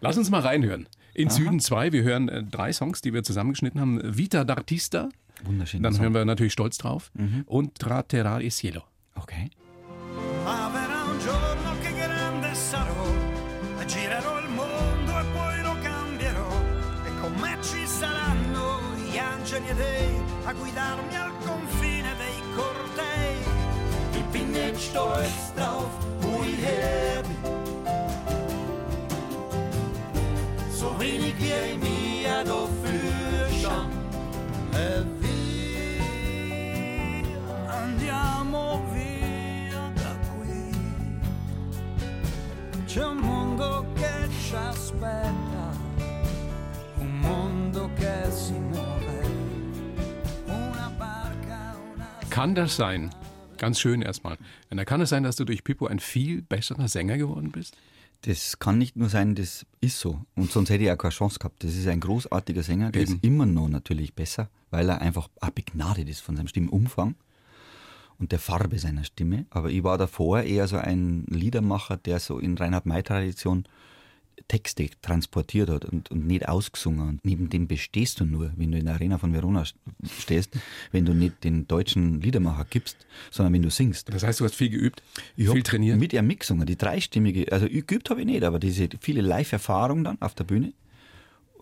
[0.00, 0.88] Lass uns mal reinhören.
[1.14, 1.34] In Aha.
[1.34, 4.00] Süden 2, wir hören äh, drei Songs, die wir zusammengeschnitten haben.
[4.16, 5.08] Vita d'Artista.
[5.44, 5.82] Wunderschön.
[5.82, 6.02] Dann Song.
[6.02, 7.10] hören wir natürlich Stolz drauf.
[7.14, 7.44] Mhm.
[7.46, 8.82] Und Traterà e Cielo.
[9.14, 9.50] Okay.
[24.98, 25.90] Stolz drauf,
[26.20, 27.36] wo ich her bin.
[30.70, 33.88] So wenig wie ich mir dafür schon.
[37.80, 40.72] Andiamo via da qui.
[42.86, 45.66] C'è un mondo che ci aspetta,
[46.98, 48.86] un mondo che si muove.
[52.30, 53.10] Kann das sein?
[53.58, 54.38] Ganz schön erstmal.
[54.70, 57.76] Und da kann es sein, dass du durch Pippo ein viel besserer Sänger geworden bist?
[58.22, 60.20] Das kann nicht nur sein, das ist so.
[60.34, 61.62] Und sonst hätte ich auch keine Chance gehabt.
[61.62, 63.14] Das ist ein großartiger Sänger, der Eben.
[63.14, 67.14] ist immer noch natürlich besser, weil er einfach begnadet ist von seinem Stimmumfang
[68.18, 69.46] und der Farbe seiner Stimme.
[69.50, 73.64] Aber ich war davor eher so ein Liedermacher, der so in Reinhard May-Tradition
[74.46, 77.08] Texte transportiert hat und, und nicht ausgesungen.
[77.08, 79.64] Und neben dem bestehst du nur, wenn du in der Arena von Verona
[80.18, 80.56] stehst,
[80.92, 84.12] wenn du nicht den deutschen Liedermacher gibst, sondern wenn du singst.
[84.12, 85.02] Das heißt, du hast viel geübt,
[85.36, 85.98] ich viel trainiert?
[85.98, 90.20] Mit ihm mitgesungen, die dreistimmige, also geübt habe ich nicht, aber diese viele Live-Erfahrung dann
[90.20, 90.72] auf der Bühne.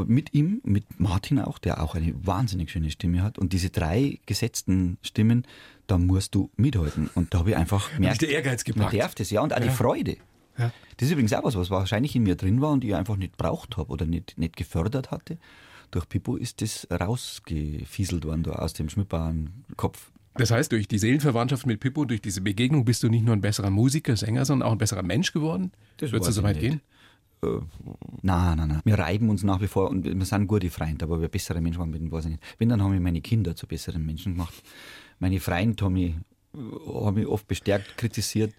[0.04, 3.38] Mit ihm, mit Martin auch, der auch eine wahnsinnig schöne Stimme hat.
[3.38, 5.46] Und diese drei gesetzten Stimmen,
[5.86, 7.08] da musst du mithalten.
[7.14, 8.92] Und da habe ich einfach gemerkt, der Ehrgeiz gepackt.
[8.92, 9.64] Man darf das, ja, und auch ja.
[9.64, 10.18] die Freude.
[10.58, 10.72] Ja.
[10.96, 13.36] Das ist übrigens auch was, was wahrscheinlich in mir drin war und ich einfach nicht
[13.36, 15.38] braucht habe oder nicht, nicht gefördert hatte.
[15.90, 20.10] Durch Pippo ist das rausgefieselt worden da aus dem schmückbaren Kopf.
[20.34, 23.40] Das heißt, durch die Seelenverwandtschaft mit Pippo, durch diese Begegnung bist du nicht nur ein
[23.40, 25.72] besserer Musiker, Sänger, sondern auch ein besserer Mensch geworden?
[25.98, 26.80] Das Würdest du so weit gehen?
[27.42, 27.46] Äh,
[28.22, 28.80] nein, nein, nein.
[28.84, 31.80] Wir reiben uns nach wie vor und wir sind gute Freunde, aber wir bessere Menschen
[31.80, 32.42] waren, weiß ich nicht.
[32.58, 34.54] Wenn, dann haben wir meine Kinder zu besseren Menschen gemacht.
[35.18, 36.14] Meine Freunde haben mich,
[36.54, 38.52] haben mich oft bestärkt, kritisiert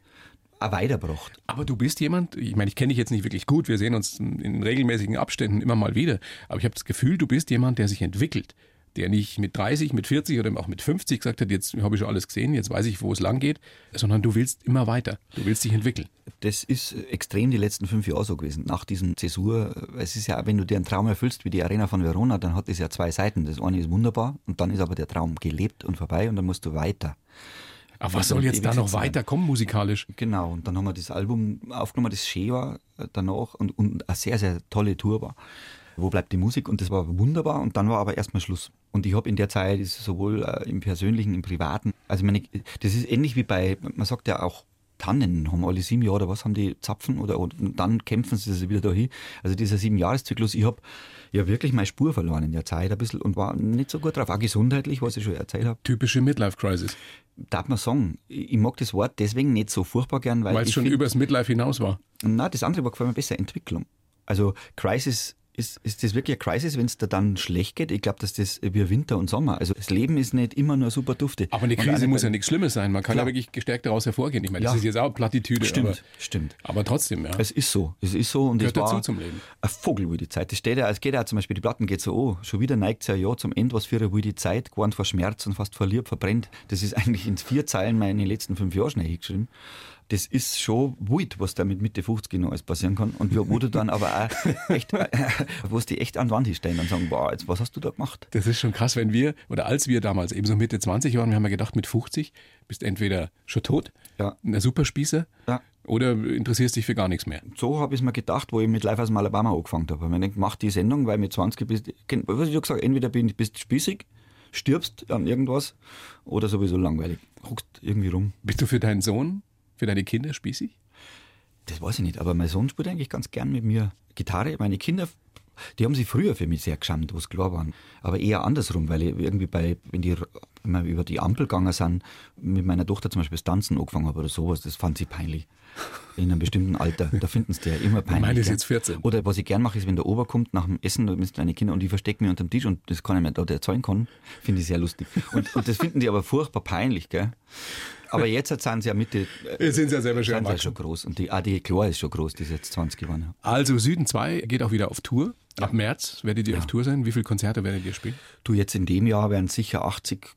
[0.60, 1.34] weitergebracht.
[1.48, 3.96] Aber du bist jemand, ich meine, ich kenne dich jetzt nicht wirklich gut, wir sehen
[3.96, 7.80] uns in regelmäßigen Abständen immer mal wieder, aber ich habe das Gefühl, du bist jemand,
[7.80, 8.56] der sich entwickelt,
[8.98, 12.00] der nicht mit 30, mit 40 oder auch mit 50 gesagt hat, jetzt habe ich
[12.00, 13.60] schon alles gesehen, jetzt weiß ich, wo es lang geht,
[13.93, 16.10] sondern du willst immer weiter, du willst dich entwickeln.
[16.41, 18.65] Das ist extrem die letzten fünf Jahre so gewesen.
[18.65, 21.88] Nach diesem Zäsur, es ist ja, wenn du dir einen Traum erfüllst wie die Arena
[21.88, 23.46] von Verona, dann hat es ja zwei Seiten.
[23.46, 26.46] Das eine ist wunderbar und dann ist aber der Traum gelebt und vorbei und dann
[26.46, 27.15] musst du weiter.
[28.00, 30.08] Aber was soll jetzt da noch weiterkommen musikalisch?
[30.16, 34.08] Genau, und dann haben wir das Album aufgenommen, das schön war äh, danach und, und
[34.08, 35.36] eine sehr, sehr tolle Tour war.
[35.96, 36.70] Wo bleibt die Musik?
[36.70, 38.72] Und das war wunderbar und dann war aber erstmal Schluss.
[38.92, 42.44] Und ich habe in der Zeit sowohl äh, im Persönlichen, im Privaten, also meine,
[42.82, 44.64] das ist ähnlich wie bei, man sagt ja auch,
[44.98, 48.54] Tannen, haben alle sieben Jahre oder was, haben die Zapfen oder und dann kämpfen sie
[48.54, 49.10] sich wieder dahin.
[49.44, 50.78] Also dieser Sieben-Jahres-Zyklus, ich habe
[51.32, 54.18] ja wirklich meine Spur verloren in der Zeit ein bisschen und war nicht so gut
[54.18, 55.80] drauf, auch gesundheitlich, was ich schon erzählt habe.
[55.84, 56.96] Typische Midlife-Crisis,
[57.52, 60.72] Darf man sagen, ich mag das Wort deswegen nicht so furchtbar gern, weil weil es
[60.72, 62.00] schon find- übers Midlife hinaus war.
[62.24, 63.86] na, das andere war gefällt mir besser, Entwicklung.
[64.26, 67.91] Also Crisis, ist, ist das wirklich eine Crisis, wenn es dir dann schlecht geht?
[67.91, 69.60] Ich glaube, dass das wie Winter und Sommer.
[69.60, 71.48] Also das Leben ist nicht immer nur super dufte.
[71.52, 72.91] Aber eine Krise muss ja nicht nichts Schlimmes sein.
[72.91, 73.26] Man kann Klar.
[73.26, 74.43] ja wirklich gestärkt daraus hervorgehen.
[74.43, 74.78] Ich meine, das Ja.
[74.78, 75.65] ist jetzt auch Plattitüde.
[75.65, 76.56] Stimmt, aber, stimmt.
[76.63, 77.32] aber trotzdem, ja.
[77.38, 79.41] Es ist so, es ist so und Gehört es war dazu zum Leben.
[79.62, 80.52] Ein Vogel wie die Zeit.
[80.52, 82.76] Das steht ja, es geht ja zum Beispiel, die Platten geht so, oh, schon wieder
[82.76, 85.46] neigt es ja ja zum Ende, was für eine wie die Zeit, gewarnt vor Schmerz
[85.48, 86.50] und fast vor Lieb verbrennt.
[86.67, 89.48] Das ist eigentlich in vier Zeilen meine letzten fünf Jahre schnell hingeschrieben.
[90.10, 93.12] Das ist schon wild, was da mit Mitte 50 noch alles passieren kann.
[93.20, 94.93] Und wo du dann aber auch echt,
[95.70, 97.80] wo es die echt an die Wand stellen und sagen, boah, jetzt, was hast du
[97.82, 98.26] da gemacht?
[98.32, 101.30] Das ist schon krass, wenn wir, oder als wir damals eben so Mitte 20 waren,
[101.30, 102.32] wir haben ja gedacht, mit 50
[102.70, 104.38] bist entweder schon tot, Ja.
[104.46, 105.62] ein Superspießer, Ja.
[105.86, 107.41] oder interessierst dich für gar nichts mehr.
[107.58, 110.06] So habe ich es mir gedacht, wo ich mit Live aus dem Alabama angefangen habe.
[110.13, 111.88] Ich denke, mach die Sendung, weil mit 20 bist,
[112.28, 114.06] was ich schon gesagt, entweder bist du spießig,
[114.54, 115.76] stirbst an irgendwas,
[116.24, 117.20] oder sowieso langweilig.
[117.50, 118.34] Huckst irgendwie rum.
[118.43, 119.43] Bist du für deinen Sohn,
[119.78, 120.78] für deine Kinder spießig?
[121.66, 124.56] Das weiß ich nicht, aber mein Sohn spielt eigentlich ganz gern mit mir Gitarre.
[124.58, 125.08] Meine Kinder,
[125.78, 127.74] die haben sich früher für mich sehr geschämt, wo es klar waren.
[128.02, 130.16] Aber eher andersrum, weil ich irgendwie bei, wenn die
[130.63, 132.04] wir über die Ampel gegangen sind,
[132.36, 135.48] mit meiner Tochter zum Beispiel das Tanzen angefangen habe oder sowas, das fand sie peinlich.
[136.16, 137.12] In einem bestimmten Alter.
[137.20, 138.22] Da finden sie ja immer peinlich.
[138.22, 138.98] Meine ist jetzt 14.
[138.98, 141.54] Oder was ich gern mache, ist, wenn der Ober kommt nach dem Essen mit kleinen
[141.54, 143.82] Kindern und die verstecken mich unter dem Tisch und das kann ich mir dort erzählen
[143.82, 144.08] kann,
[144.42, 145.08] finde ich sehr lustig.
[145.34, 147.32] Und, und das finden die aber furchtbar peinlich, gell?
[148.10, 149.28] Aber jetzt sind sie ja Mitte.
[149.60, 151.06] äh, sind sie ja selber schon ja schon groß.
[151.06, 153.22] Und die, ah, die Chlor ist schon groß, die ist jetzt 20 geworden.
[153.28, 153.34] ja.
[153.50, 155.34] Also Süden 2 geht auch wieder auf Tour.
[155.60, 157.06] Ab März werdet ihr auf Tour sein.
[157.06, 158.15] Wie viele Konzerte werdet ihr spielen?
[158.43, 160.28] Du, jetzt in dem Jahr werden sicher 80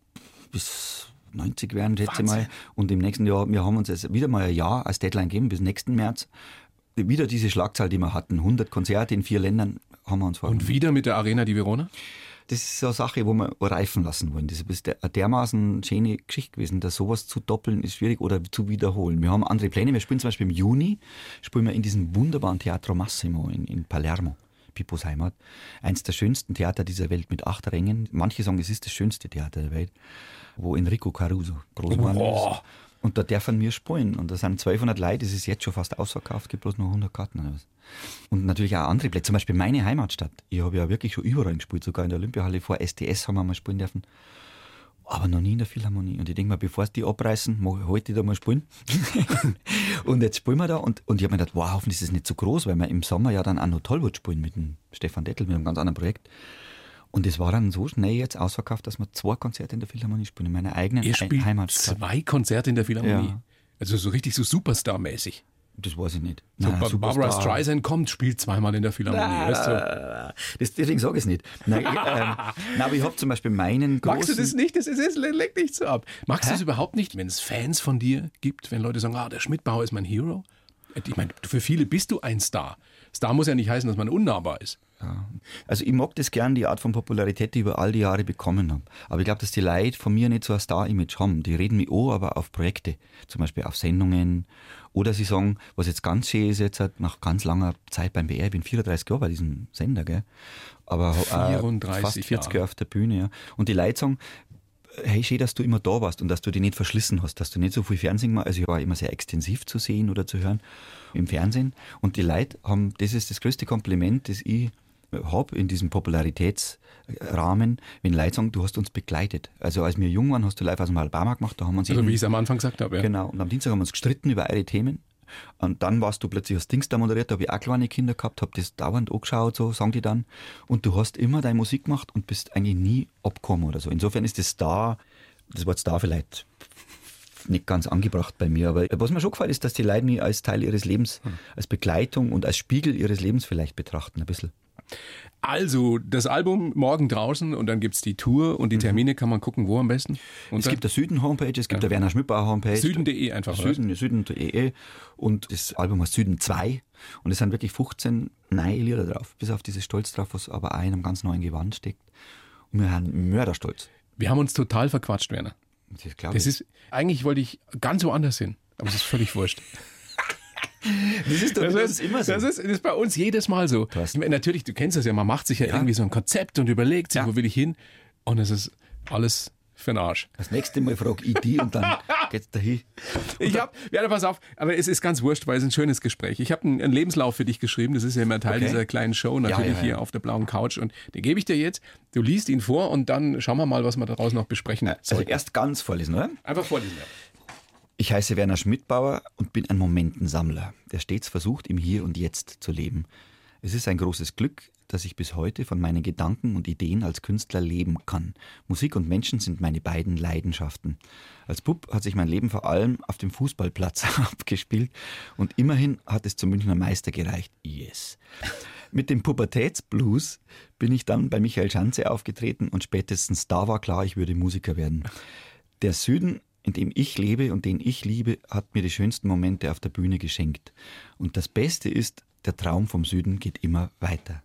[0.50, 2.48] bis 90 werden, schätze mal.
[2.74, 5.48] Und im nächsten Jahr, wir haben uns jetzt wieder mal ein Jahr als Deadline gegeben,
[5.48, 6.28] bis nächsten März.
[6.96, 8.38] Wieder diese Schlagzahl, die wir hatten.
[8.38, 10.68] 100 Konzerte in vier Ländern haben wir uns Und vorgenommen.
[10.68, 11.88] wieder mit der Arena die Verona?
[12.50, 14.48] Das ist so eine Sache, wo wir reifen lassen wollen.
[14.48, 18.68] Das ist eine dermaßen schöne Geschichte gewesen, dass sowas zu doppeln ist schwierig oder zu
[18.68, 19.22] wiederholen.
[19.22, 19.92] Wir haben andere Pläne.
[19.92, 20.98] Wir spielen zum Beispiel im Juni,
[21.42, 24.34] spielen wir in diesem wunderbaren Teatro Massimo in, in Palermo,
[24.74, 25.32] Pippos Heimat.
[25.80, 28.08] Eins der schönsten Theater dieser Welt mit acht Rängen.
[28.10, 29.92] Manche sagen, es ist das schönste Theater der Welt,
[30.56, 32.62] wo Enrico Caruso groß geworden ist.
[33.02, 34.14] Und da dürfen wir spielen.
[34.16, 37.12] Und da sind 1200 Leute, das ist jetzt schon fast ausverkauft, gibt bloß noch 100
[37.12, 37.66] Karten oder was.
[38.28, 40.32] Und natürlich auch andere Plätze, zum Beispiel meine Heimatstadt.
[40.50, 43.44] Ich habe ja wirklich schon überall gespielt, sogar in der Olympiahalle vor SDS haben wir
[43.44, 44.02] mal spielen dürfen.
[45.04, 46.20] Aber noch nie in der Philharmonie.
[46.20, 47.58] Und ich denke mir, bevor sie die abreißen,
[47.88, 48.62] heute da mal spielen.
[50.04, 50.76] und jetzt spielen wir da.
[50.76, 52.86] Und, und ich habe mir gedacht, wow, hoffentlich ist es nicht so groß, weil wir
[52.86, 55.78] im Sommer ja dann auch noch Tollwood spielen mit dem Stefan Dettel, mit einem ganz
[55.78, 56.28] anderen Projekt.
[57.12, 60.26] Und es war dann so schnell jetzt ausverkauft, dass wir zwei Konzerte in der Philharmonie
[60.26, 61.98] spielen, in meiner eigenen Ihr He- spielt Heimatstadt.
[61.98, 63.28] zwei Konzerte in der Philharmonie.
[63.28, 63.42] Ja.
[63.80, 65.42] Also so richtig so Superstar-mäßig.
[65.76, 66.42] Das weiß ich nicht.
[66.58, 67.32] So, Nein, Ba- Barbara.
[67.40, 69.50] Streisand kommt, spielt zweimal in der Philharmonie.
[69.50, 70.34] Weißt du?
[70.58, 71.42] Das, deswegen sage ich es nicht.
[71.66, 71.94] Nein, ähm,
[72.82, 74.18] aber ich habe zum Beispiel meinen großen...
[74.18, 74.76] Magst du das nicht?
[74.76, 76.04] Das ist, es leckt nicht so ab.
[76.26, 79.28] Magst du es überhaupt nicht, wenn es Fans von dir gibt, wenn Leute sagen, ah,
[79.30, 80.44] der Schmidtbauer ist mein Hero?
[81.06, 82.76] Ich meine, für viele bist du ein Star.
[83.14, 84.78] Star muss ja nicht heißen, dass man unnahbar ist.
[85.66, 88.22] Also ich mag das gern, die Art von Popularität, die ich über all die Jahre
[88.22, 88.82] bekommen habe.
[89.08, 91.42] Aber ich glaube, dass die Leute von mir nicht so ein Star-Image haben.
[91.42, 92.96] Die reden mich an, aber auf Projekte,
[93.26, 94.46] zum Beispiel auf Sendungen.
[94.92, 98.46] Oder sie sagen, was jetzt ganz schön ist, jetzt nach ganz langer Zeit beim BR,
[98.46, 100.24] ich bin 34 Jahre bei diesem Sender, gell?
[100.90, 102.54] aber äh, 34 fast 40 Jahre.
[102.54, 103.18] Jahre auf der Bühne.
[103.18, 103.30] Ja.
[103.56, 104.18] Und die Leute sagen,
[105.04, 107.50] hey, schön, dass du immer da warst und dass du dich nicht verschlissen hast, dass
[107.50, 108.48] du nicht so viel Fernsehen machst.
[108.48, 110.60] Also ich war immer sehr extensiv zu sehen oder zu hören
[111.14, 111.74] im Fernsehen.
[112.00, 114.70] Und die Leute haben, das ist das größte Kompliment, das ich
[115.12, 119.50] habe in diesem Popularitätsrahmen, wenn Leute sagen, du hast uns begleitet.
[119.58, 121.80] Also als wir jung waren, hast du live aus dem Alabama gemacht, da haben wir
[121.80, 122.96] uns Also wie ich es am Anfang gesagt habe.
[122.96, 123.02] Ja.
[123.02, 123.28] Genau.
[123.28, 125.00] Und am Dienstag haben wir uns gestritten über eure Themen.
[125.58, 128.14] Und dann warst du plötzlich als Dings da moderiert, da habe ich auch kleine Kinder
[128.14, 130.24] gehabt, habe das dauernd angeschaut, so sagen die dann.
[130.66, 133.90] Und du hast immer deine Musik gemacht und bist eigentlich nie abgekommen oder so.
[133.90, 134.98] Insofern ist das Star,
[135.52, 136.46] das Wort Star vielleicht
[137.48, 138.68] nicht ganz angebracht bei mir.
[138.68, 141.20] Aber was mir schon gefällt, ist, dass die Leute mich als Teil ihres Lebens,
[141.56, 144.52] als Begleitung und als Spiegel ihres Lebens vielleicht betrachten, ein bisschen.
[145.42, 149.28] Also, das Album morgen draußen und dann gibt es die Tour und die Termine kann
[149.28, 150.18] man gucken, wo am besten.
[150.50, 152.76] Und Es gibt der Süden-Homepage, es gibt der Werner Schmidbauer-Homepage.
[152.76, 153.56] Süden.de einfach?
[153.56, 154.72] Süden, Süden.de
[155.16, 156.82] und das Album heißt Süden 2
[157.22, 160.74] und es sind wirklich 15 neue Lieder drauf, bis auf dieses Stolz drauf, was aber
[160.74, 162.02] auch in einem ganz neuen Gewand steckt.
[162.72, 163.88] Und wir haben Mörderstolz.
[164.16, 165.54] wir haben uns total verquatscht, Werner.
[165.88, 169.60] Das Das ist, eigentlich wollte ich ganz woanders hin, aber es ist völlig wurscht.
[171.28, 172.32] Das ist doch Das das ist, immer so.
[172.32, 173.88] das, ist, das ist bei uns jedes Mal so.
[174.16, 175.74] meine, Natürlich, du kennst das ja, man macht sich ja, Ja.
[175.74, 177.26] irgendwie so ein Konzept und überlegt sich, Ja.
[177.26, 177.76] wo will ich hin.
[178.24, 178.70] Und es ist
[179.10, 180.28] alles für den Arsch.
[180.36, 181.96] Das nächste Mal frage ich die und dann
[182.30, 182.82] geht's dahin.
[183.38, 186.38] Ich hab, ja, pass auf, aber es ist ganz wurscht, weil es ein schönes Gespräch.
[186.38, 188.66] Ich habe einen, einen Lebenslauf für dich geschrieben, das ist ja immer Teil Okay.
[188.66, 189.82] dieser kleinen Show, natürlich Ja, ja, ja.
[189.82, 191.80] hier auf der blauen Couch und den gebe ich dir jetzt.
[192.12, 194.86] Du liest ihn vor und dann schauen wir mal, was wir daraus noch besprechen.
[194.88, 195.30] Also sollten.
[195.30, 196.28] erst ganz vorlesen, oder?
[196.44, 196.92] Einfach vorlesen.
[196.98, 197.04] ja.
[198.00, 202.56] Ich heiße Werner Schmidbauer und bin ein Momentensammler, der stets versucht, im Hier und Jetzt
[202.60, 203.04] zu leben.
[203.60, 207.20] Es ist ein großes Glück, dass ich bis heute von meinen Gedanken und Ideen als
[207.20, 208.32] Künstler leben kann.
[208.68, 210.96] Musik und Menschen sind meine beiden Leidenschaften.
[211.46, 214.90] Als Bub hat sich mein Leben vor allem auf dem Fußballplatz abgespielt
[215.36, 217.52] und immerhin hat es zum Münchner Meister gereicht.
[217.62, 218.16] Yes.
[218.92, 220.40] Mit dem Pubertätsblues
[220.78, 224.76] bin ich dann bei Michael Schanze aufgetreten und spätestens da war klar, ich würde Musiker
[224.76, 225.04] werden.
[225.82, 229.70] Der Süden, in dem ich lebe und den ich liebe, hat mir die schönsten Momente
[229.70, 230.72] auf der Bühne geschenkt.
[231.18, 234.42] Und das Beste ist, der Traum vom Süden geht immer weiter.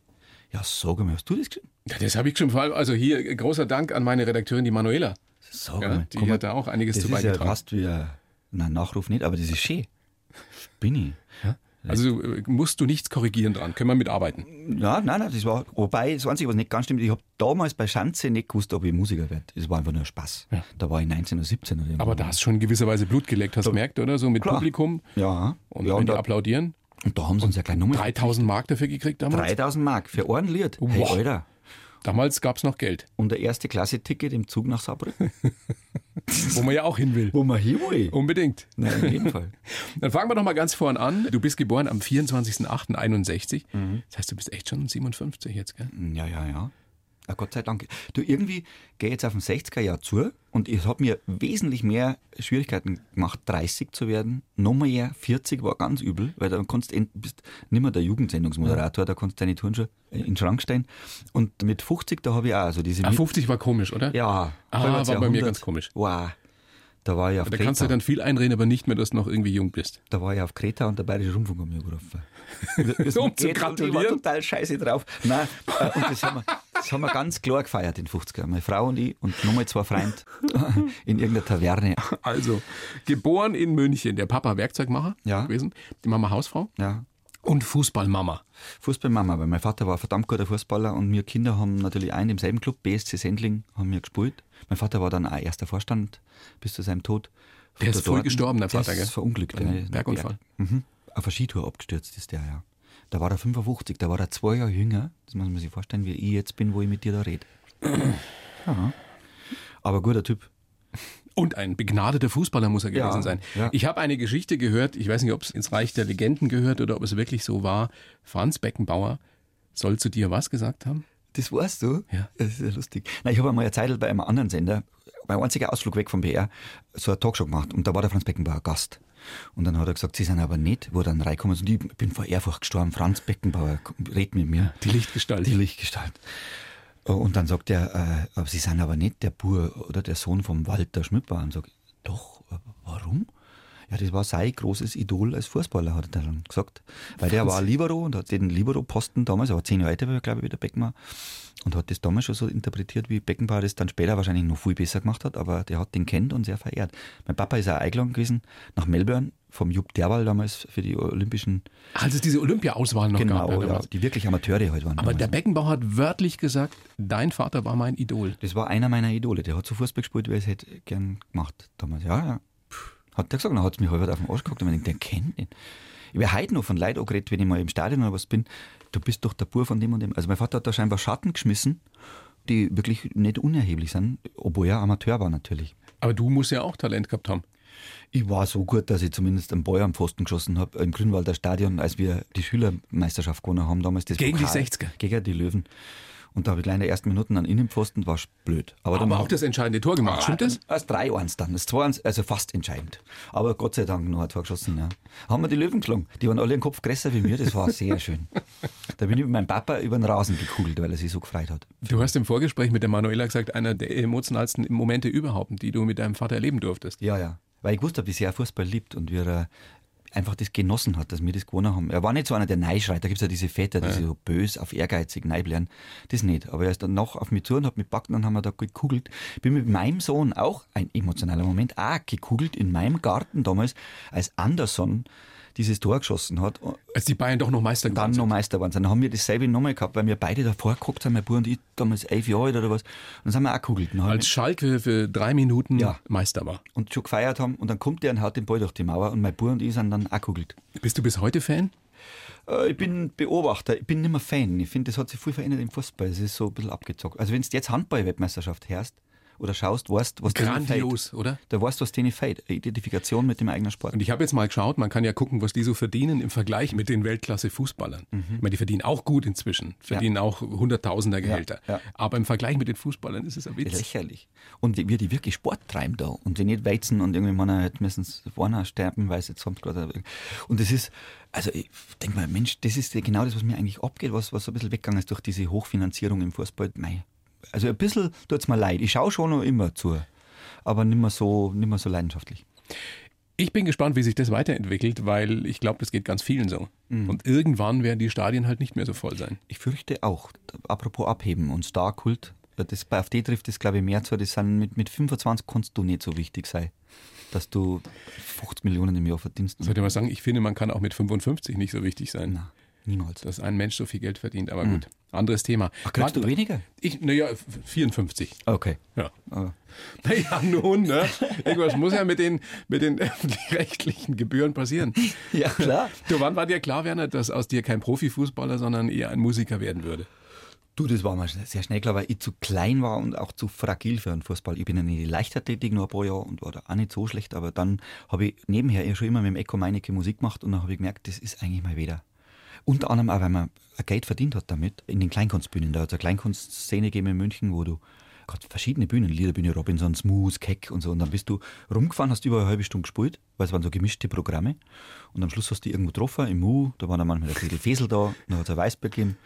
[0.51, 1.69] Ja, sag mal, hast du das geschrieben?
[1.87, 4.65] Ja, das habe ich schon vor allem, also hier äh, großer Dank an meine Redakteurin,
[4.65, 5.13] die Manuela.
[5.51, 7.49] Sag Ja, mal, die komm, hat da auch einiges das zu ist ja beigetragen.
[7.49, 8.09] fast wie ein
[8.51, 9.85] nein, Nachruf nicht, aber das ist schön.
[10.79, 11.13] Bin ich.
[11.87, 14.45] Also äh, musst du nichts korrigieren dran, können wir mitarbeiten.
[14.79, 17.73] Ja, nein, nein, das war, wobei, das Einzige, was nicht ganz stimmt, ich habe damals
[17.73, 19.45] bei Schanze nicht gewusst, ob ich Musiker werde.
[19.55, 20.47] Das war einfach nur Spaß.
[20.77, 23.05] Da war ich 19 oder 17 oder Aber da hast du schon in gewisser Weise
[23.05, 24.17] Blut geleckt, hast du gemerkt, oder?
[24.17, 24.55] So mit Klar.
[24.55, 25.01] Publikum.
[25.15, 26.73] Ja, Und ja, wenn und die da, applaudieren.
[27.03, 29.41] und da haben sie uns ja gleich nochmal 3000 Mark dafür gekriegt damals.
[29.55, 30.77] 3000 Mark für ein Lied.
[30.79, 31.11] Hey, Wow.
[31.11, 31.45] Alter.
[32.05, 35.31] Damals gab es noch Geld, Und der erste Klasse-Ticket im Zug nach Saarbrücken.
[36.53, 37.31] wo man ja auch hin will.
[37.33, 38.09] Wo man hier will.
[38.09, 38.67] Unbedingt.
[38.77, 39.51] Nein, auf jeden Fall.
[39.99, 41.27] Dann fangen wir doch mal ganz vorn an.
[41.31, 43.63] Du bist geboren am 24.08.61.
[43.73, 44.03] Mhm.
[44.09, 45.89] Das heißt, du bist echt schon 57 jetzt, gell?
[46.13, 46.71] Ja, ja, ja.
[47.27, 47.87] Ja, Gott sei Dank.
[48.13, 48.63] Du, irgendwie
[48.99, 53.91] gehe jetzt auf ein 60er-Jahr zu und ich habe mir wesentlich mehr Schwierigkeiten gemacht, 30
[53.93, 54.43] zu werden.
[54.55, 59.05] Noch mehr, 40 war ganz übel, weil da kannst du bist nicht mehr der Jugendsendungsmoderator,
[59.05, 60.85] da kannst du deine Turnschuhe in den Schrank stellen.
[61.33, 63.03] Und mit 50, da habe ich auch so diese...
[63.03, 64.13] Ah, Mit- 50 war komisch, oder?
[64.15, 65.89] ja, Ah, war bei mir ganz komisch.
[65.93, 66.29] Wow.
[67.03, 67.93] Da war ich auf Da kannst du Kreta.
[67.93, 70.01] dann viel einreden, aber nicht mehr, dass du noch irgendwie jung bist.
[70.09, 72.21] Da war ich auf Kreta und der Bayerische Rundfunk hat mich angerufen.
[73.05, 74.07] Das Um zu und Ich war gratulieren?
[74.07, 75.05] total scheiße drauf.
[75.23, 75.47] Nein,
[75.79, 76.43] äh, und das haben, wir,
[76.75, 78.45] das haben wir ganz klar gefeiert in 50er.
[78.45, 80.13] Meine Frau und ich und nochmal zwei Freunde
[81.05, 81.95] in irgendeiner Taverne.
[82.21, 82.61] Also,
[83.05, 84.15] geboren in München.
[84.15, 85.43] Der Papa Werkzeugmacher Ja.
[85.45, 87.05] gewesen, die Mama Hausfrau Ja.
[87.41, 88.41] und Fußballmama.
[88.81, 92.31] Fußballmama, weil mein Vater war ein verdammt guter Fußballer und wir Kinder haben natürlich einen
[92.31, 94.43] im selben Club, BSC Sendling, haben wir gespielt.
[94.69, 96.21] Mein Vater war dann auch erster Vorstand
[96.61, 97.29] bis zu seinem Tod.
[97.81, 99.03] Der ist früh gestorben, der Vater, Der gell?
[99.03, 99.59] ist verunglückt.
[99.59, 99.89] Ein.
[99.91, 100.37] Bergunfall.
[100.57, 100.83] Mhm.
[101.13, 102.63] Auf eine Skitour abgestürzt ist der, ja.
[103.15, 105.09] Da war er 55, da war er zwei Jahre jünger.
[105.25, 107.45] Das muss man sich vorstellen, wie ich jetzt bin, wo ich mit dir da rede.
[107.81, 108.91] ja.
[109.83, 110.49] Aber guter Typ.
[111.33, 113.39] Und ein begnadeter Fußballer muss er gewesen Ja, sein.
[113.55, 113.69] ja.
[113.71, 116.81] Ich habe eine Geschichte gehört, ich weiß nicht, ob es ins Reich der Legenden gehört
[116.81, 117.87] oder ob es wirklich so war.
[118.21, 119.17] Franz Beckenbauer
[119.73, 121.05] soll zu dir was gesagt haben?
[121.33, 122.03] Das weißt du?
[122.11, 122.27] Ja.
[122.37, 123.09] Das ist ja lustig.
[123.23, 124.83] Na, ich habe einmal eine Zeit bei einem anderen Sender,
[125.29, 126.49] mein einziger Ausflug weg vom BR,
[126.93, 127.73] so eine Talkshow gemacht.
[127.73, 128.99] Und da war der Franz Beckenbauer Gast.
[129.55, 131.57] Und dann hat er gesagt, Sie sind aber nicht, wo dann reinkommen.
[131.57, 132.91] Und ich bin vor Ehrfurcht gestorben.
[132.91, 133.79] Franz Beckenbauer,
[134.13, 134.73] red mit mir.
[134.83, 135.45] Die Lichtgestalt.
[135.45, 136.13] Die Lichtgestalt.
[137.03, 140.41] Und dann sagt er, äh, aber Sie sind aber nicht der Bur oder der Sohn
[140.41, 141.43] vom Walter Schmidbauer.
[141.43, 141.65] Und sag,
[142.03, 142.41] doch,
[142.83, 143.27] warum?
[143.91, 146.81] Ja, das war sein großes Idol als Fußballer, hat er dann gesagt.
[147.19, 150.39] Weil der war Libero und hat den Libero-Posten damals, er war zehn Jahre älter, glaube
[150.39, 150.93] ich, wie der Beckenbauer,
[151.63, 154.75] und hat das damals schon so interpretiert, wie Beckenbauer das dann später wahrscheinlich noch viel
[154.75, 156.91] besser gemacht hat, aber der hat den kennt und sehr verehrt.
[157.25, 158.41] Mein Papa ist auch eingeladen gewesen
[158.75, 161.63] nach Melbourne vom Jupp Derwal damals für die Olympischen,
[161.93, 163.63] Als es diese Olympia-Auswahl noch genau, gab.
[163.63, 164.97] ja, die wirklich Amateure halt waren.
[164.99, 165.17] Aber damals.
[165.17, 168.35] der Beckenbauer hat wörtlich gesagt, dein Vater war mein Idol.
[168.41, 169.43] Das war einer meiner Idole.
[169.43, 172.03] Der hat so Fußball gespielt, wie er es hätte gern gemacht damals.
[172.03, 172.39] Ja, ja.
[173.15, 174.99] Hat der gesagt, dann hat es mich halb auf den Arsch geguckt und ich denke,
[174.99, 175.47] der kennt ihn.
[176.11, 178.45] Ich werde heute noch von Leuten angeredet, wenn ich mal im Stadion oder was bin.
[178.95, 180.15] Du bist doch der Bur von dem und dem.
[180.15, 181.81] Also mein Vater hat da scheinbar Schatten geschmissen,
[182.47, 185.75] die wirklich nicht unerheblich sind, obwohl er Amateur war natürlich.
[185.99, 187.43] Aber du musst ja auch Talent gehabt haben.
[188.11, 191.33] Ich war so gut, dass ich zumindest einen Ball am Pfosten geschossen habe im Grünwalder
[191.33, 194.05] Stadion, als wir die Schülermeisterschaft gewonnen haben damals.
[194.05, 194.61] Gegen die Pokal.
[194.61, 194.87] 60er?
[194.97, 195.65] Gegen die Löwen.
[196.35, 198.75] Und da habe ich gleich in den ersten Minuten an Innenpfosten, war blöd.
[198.83, 200.59] Aber, dann Aber auch das entscheidende Tor gemacht, stimmt das?
[200.67, 201.53] Als 3-1 dann.
[201.53, 202.99] Das 2-1, also fast entscheidend.
[203.31, 204.77] Aber Gott sei Dank noch ein Tor geschossen.
[204.77, 204.89] Ja.
[205.29, 206.07] Haben wir die Löwen geschlagen.
[206.21, 207.37] Die waren alle einen Kopf größer wie mir.
[207.37, 208.27] Das war sehr schön.
[208.97, 211.49] Da bin ich mit meinem Papa über den Rasen gekugelt, weil er sich so gefreut
[211.49, 211.65] hat.
[211.81, 215.85] Du hast im Vorgespräch mit der Manuela gesagt, einer der emotionalsten Momente überhaupt, die du
[215.85, 217.01] mit deinem Vater erleben durftest.
[217.01, 217.39] Ja, ja.
[217.61, 219.49] Weil ich gewusst habe, wie sehr er Fußball liebt und wie er
[220.15, 221.89] einfach das genossen hat, dass wir das gewonnen haben.
[221.89, 223.03] Er war nicht so einer, der neischreit.
[223.03, 225.69] Da gibt es ja diese Väter, die so bös, auf ehrgeizig neiblernen.
[226.09, 226.49] Das nicht.
[226.49, 228.33] Aber er ist dann noch auf mich zu und hat mich gepackt und dann haben
[228.33, 229.09] wir da gekugelt.
[229.41, 233.75] Bin mit meinem Sohn auch ein emotionaler Moment, auch gekugelt in meinem Garten damals,
[234.11, 235.05] als Anderson
[235.57, 236.59] dieses Tor geschossen hat,
[236.93, 238.29] Als die Bayern doch noch Meister dann geworden noch sind.
[238.29, 238.71] Meister waren.
[238.71, 241.47] Dann haben wir dasselbe nochmal gehabt, weil wir beide davor geguckt haben, mein Bruder und
[241.47, 242.81] ich, damals elf Jahre alt oder was.
[242.83, 242.89] Und
[243.25, 243.89] dann sind wir auch gekugelt.
[243.93, 245.99] Dann Als Schalke für drei Minuten Ja.
[246.07, 246.61] Meister war.
[246.73, 249.11] und schon gefeiert haben und dann kommt der und haut den Ball durch die Mauer
[249.11, 250.55] und mein Bruder und ich sind dann auch gekugelt.
[250.81, 251.71] Bist du bis heute Fan?
[252.47, 254.59] Äh, ich bin Beobachter, ich bin nicht mehr Fan.
[254.59, 256.07] Ich finde, das hat sich viel verändert im Fußball.
[256.07, 257.19] Es ist so ein bisschen abgezockt.
[257.19, 258.93] Also wenn du jetzt Handball-Weltmeisterschaft hörst
[259.39, 261.39] oder schaust, weißt, was Grandios, oder?
[261.49, 262.43] Da weißt du, was denen fehlt.
[262.49, 263.93] Identifikation mit dem eigenen Sport.
[263.93, 266.29] Und ich habe jetzt mal geschaut, man kann ja gucken, was die so verdienen im
[266.29, 268.05] Vergleich mit den Weltklasse-Fußballern.
[268.11, 268.23] Mhm.
[268.35, 271.59] Ich meine, die verdienen auch gut inzwischen, verdienen auch Hunderttausender Gehälter.
[271.67, 271.79] ja.
[271.93, 273.73] Aber im Vergleich mit den Fußballern ist es ein Witz.
[273.73, 274.27] Lächerlich.
[274.59, 276.07] Und wie die wirklich Sport treiben da.
[276.07, 279.55] Und die nicht Weizen und irgendwie Männer halt müssen vorne sterben, weil sie jetzt haben
[279.55, 279.91] gerade.
[280.47, 280.91] Und das ist,
[281.31, 281.69] also ich
[282.01, 284.53] denke mal, Mensch, das ist genau das, was mir eigentlich abgeht, was, was so ein
[284.53, 286.71] bisschen weggegangen ist durch diese Hochfinanzierung im Fußball.
[286.75, 287.03] Mei.
[287.51, 288.81] Also ein bisschen tut's mir leid.
[288.81, 289.99] Ich schaue schon noch immer zu.
[290.63, 292.45] Aber nicht mehr so, nicht mehr so leidenschaftlich.
[293.37, 296.69] Ich bin gespannt, wie sich das weiterentwickelt, weil ich glaube, das geht ganz vielen so.
[296.89, 297.09] Mhm.
[297.09, 299.37] Und irgendwann werden die Stadien halt nicht mehr so voll sein.
[299.47, 300.31] Ich fürchte auch,
[300.67, 304.15] apropos Abheben und Star-Kult, das, bei AfD trifft das, glaube ich, mehr zu.
[304.15, 306.69] Das sind mit, mit 25 kannst du nicht so wichtig sein,
[307.31, 307.81] dass du
[308.23, 309.61] 50 Millionen im Jahr verdienst.
[309.61, 312.31] Soll ich mal sagen, ich finde, man kann auch mit 55 nicht so wichtig sein,
[312.33, 312.51] Na,
[312.85, 313.21] niemals.
[313.21, 314.49] dass ein Mensch so viel Geld verdient.
[314.51, 315.71] Aber gut, anderes Thema.
[315.83, 316.61] Ach, kriegst du weniger?
[316.81, 317.27] Ich, naja,
[317.65, 318.31] 54.
[318.45, 318.77] Okay.
[318.95, 319.11] Ja.
[319.31, 319.53] Ah.
[320.03, 321.05] Naja, nun, ne?
[321.43, 324.93] Irgendwas muss ja mit den, mit den öffentlich-rechtlichen Gebühren passieren.
[325.33, 325.89] Ja, klar.
[326.07, 329.59] Du, wann war dir klar, Werner, dass aus dir kein Profifußballer, sondern eher ein Musiker
[329.59, 330.05] werden würde?
[330.77, 333.47] Du, das war mir sehr schnell klar, weil ich zu klein war und auch zu
[333.47, 334.57] fragil für einen Fußball.
[334.57, 336.91] Ich bin dann in die Leichtathletik nur ein paar Jahre und war da auch nicht
[336.91, 340.19] so schlecht, aber dann habe ich nebenher eher schon immer mit dem Echo Meinecke Musik
[340.19, 342.03] gemacht und dann habe ich gemerkt, das ist eigentlich mal wieder.
[342.65, 343.49] Unter anderem auch, weil man
[343.85, 345.71] Geld verdient hat damit, in den Kleinkunstbühnen.
[345.71, 347.79] Da hat es eine Kleinkunstszene gegeben in München, wo du
[348.27, 350.91] gerade verschiedene Bühnen, Liederbühne Robinson, Smooth, Keck und so.
[350.91, 351.39] Und dann bist du
[351.73, 354.55] rumgefahren, hast über eine halbe Stunde gespielt, weil es waren so gemischte Programme.
[355.13, 357.59] Und am Schluss hast du irgendwo getroffen, im Mu, da war dann manchmal ein bisschen
[357.59, 359.17] Fesel da, dann hat es ein Weißbier gegeben.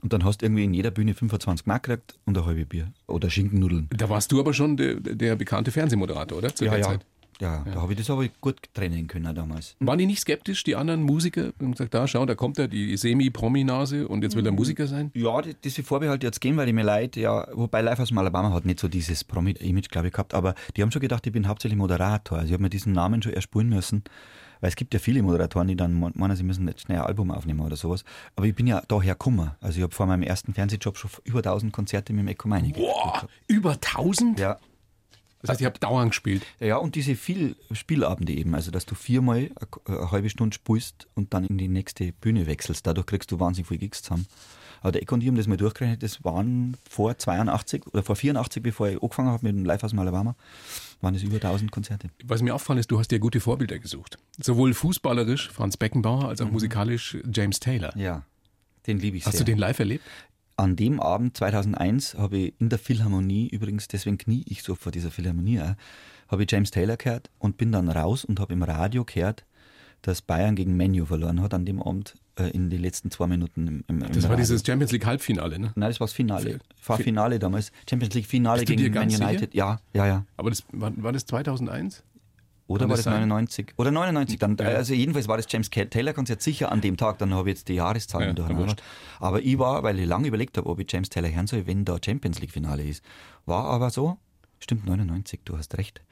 [0.00, 2.92] Und dann hast du irgendwie in jeder Bühne 25 Mark gekriegt und ein halbe Bier.
[3.06, 3.88] Oder Schinkennudeln.
[3.90, 6.54] Da warst du aber schon der, der bekannte Fernsehmoderator, oder?
[6.54, 7.04] Zu der Zeit.
[7.40, 9.76] Ja, da habe ich das aber gut trennen können damals.
[9.80, 11.52] Waren die nicht skeptisch, die anderen Musiker?
[11.60, 15.10] Und gesagt, da schau, da kommt er, die Semi-Promi-Nase und jetzt will er Musiker sein?
[15.14, 18.52] Ja, die- diese Vorbehalte jetzt gehen, weil die mir leid, ja, wobei Live aus Alabama
[18.52, 21.46] hat nicht so dieses Promi-Image, glaube ich, gehabt, aber die haben schon gedacht, ich bin
[21.46, 22.38] hauptsächlich Moderator.
[22.38, 24.02] Also ich habe mir diesen Namen schon erspüren müssen,
[24.60, 27.30] weil es gibt ja viele Moderatoren, die dann meinen, sie müssen jetzt schnell ein Album
[27.30, 28.02] aufnehmen oder sowas.
[28.34, 29.52] Aber ich bin ja daher gekommen.
[29.60, 32.80] Also ich habe vor meinem ersten Fernsehjob schon über 1000 Konzerte mit dem Echo Meinecke
[32.80, 34.40] Boah, über 1000?
[34.40, 34.58] Ja,
[35.40, 36.42] Das heißt, ich habe dauernd gespielt.
[36.60, 39.50] Ja, und diese viel Spielabende eben, also dass du viermal
[39.86, 42.86] eine, eine halbe Stunde spielst und dann in die nächste Bühne wechselst.
[42.86, 44.26] Dadurch kriegst du wahnsinnig viel Gigs zusammen.
[44.80, 48.16] Aber der Eck und ich haben das mal durchgerechnet, das waren vor 82 oder vor
[48.16, 50.36] 84, bevor ich angefangen habe mit dem Live aus dem Alabama,
[51.00, 52.10] waren das über 1000 Konzerte.
[52.24, 54.18] Was mir auffallen ist, du hast dir gute Vorbilder gesucht.
[54.40, 57.96] Sowohl fußballerisch Franz Beckenbauer als auch musikalisch James Taylor.
[57.96, 58.22] Ja,
[58.86, 59.44] den liebe ich Hast sehr.
[59.44, 60.04] du den live erlebt?
[60.60, 64.90] An dem Abend 2001 habe ich in der Philharmonie, übrigens deswegen knie ich so vor
[64.90, 65.60] dieser Philharmonie,
[66.28, 69.44] habe ich James Taylor gehört und bin dann raus und habe im Radio gehört,
[70.02, 73.66] dass Bayern gegen Menu verloren hat an dem Abend äh, in den letzten zwei Minuten
[73.68, 74.36] im, im, im Das war Radio.
[74.38, 75.72] dieses Champions League Halbfinale, ne?
[75.76, 76.58] Nein, das war das Finale.
[76.76, 77.70] Fi- War Fi- Finale damals.
[77.88, 79.54] Champions League Finale gegen Man United.
[79.54, 80.24] Ja, ja, ja.
[80.36, 82.02] Aber das war, war das 2001?
[82.68, 83.28] Oder Kann war das das sein?
[83.28, 83.72] 99?
[83.78, 84.38] Oder 99.
[84.38, 84.66] Dann, Ja.
[84.66, 87.18] Also jedenfalls war das James Taylor Konzert sicher an dem Tag.
[87.18, 88.76] Dann habe ich jetzt die Jahreszahlen Ja, durcheinander.
[89.18, 91.84] Aber ich war, weil ich lange überlegt habe, ob ich James Taylor hören soll, wenn
[91.86, 93.02] da Champions League Finale ist.
[93.46, 94.18] War aber so.
[94.60, 96.02] Stimmt, 99, du hast recht.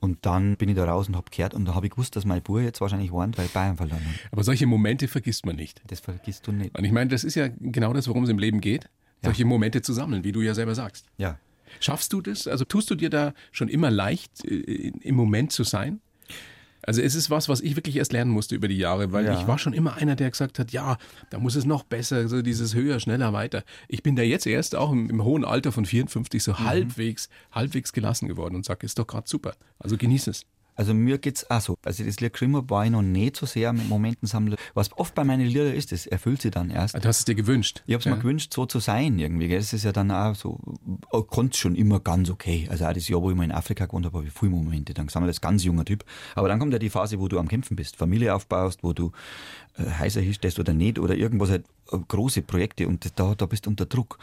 [0.00, 2.24] Und dann bin ich da raus und habe gehört und da habe ich gewusst, dass
[2.24, 4.32] mein Bruder jetzt wahrscheinlich warnt, weil Bayern verloren hat.
[4.32, 5.82] Aber solche Momente vergisst man nicht.
[5.88, 6.76] Das vergisst du nicht.
[6.78, 8.88] Und ich meine, das ist ja genau das, worum es im Leben geht,
[9.22, 11.04] solche Momente zu sammeln, wie du ja selber sagst.
[11.18, 11.38] Ja.
[11.78, 12.46] Schaffst du das?
[12.48, 16.00] Also tust du dir da schon immer leicht, äh, im Moment zu sein?
[16.82, 19.38] Also es ist was, was ich wirklich erst lernen musste über die Jahre, weil Ja.
[19.38, 20.96] ich war schon immer einer, der gesagt hat, ja,
[21.28, 23.64] da muss es noch besser, so dieses höher, schneller, weiter.
[23.86, 26.42] Ich bin da jetzt erst auch im, im hohen Alter von 54 Mhm.
[26.42, 29.52] so halbwegs, halbwegs gelassen geworden und sage, ist doch gerade super.
[29.78, 30.46] Also genieß es.
[30.74, 31.76] Also mir geht's auch so.
[31.84, 34.56] Als ich das Lied geschrieben habe, war ich noch nicht so sehr mit Momenten sammeln.
[34.74, 36.94] Was oft bei meinen Liedern ist, das erfüllt sie dann erst.
[36.94, 37.82] Du hast es dir gewünscht.
[37.86, 38.12] Ich habe es ja.
[38.12, 39.48] mir gewünscht, so zu sein irgendwie.
[39.48, 39.58] Gell?
[39.58, 40.58] Das ist ja dann auch so,
[41.12, 42.66] ich konnte schon immer ganz okay.
[42.70, 44.94] Also auch das Jahr, wo ich mal in Afrika gewohnt habe, habe ich viele Momente
[44.94, 46.04] dann gesammelt, als ganz junger Typ.
[46.34, 49.12] Aber dann kommt ja die Phase, wo du am Kämpfen bist, Familie aufbaust, wo du
[49.76, 53.66] äh, heißer hinstellst oder nicht oder irgendwas halt äh, große Projekte und da, da bist
[53.66, 54.18] du unter Druck.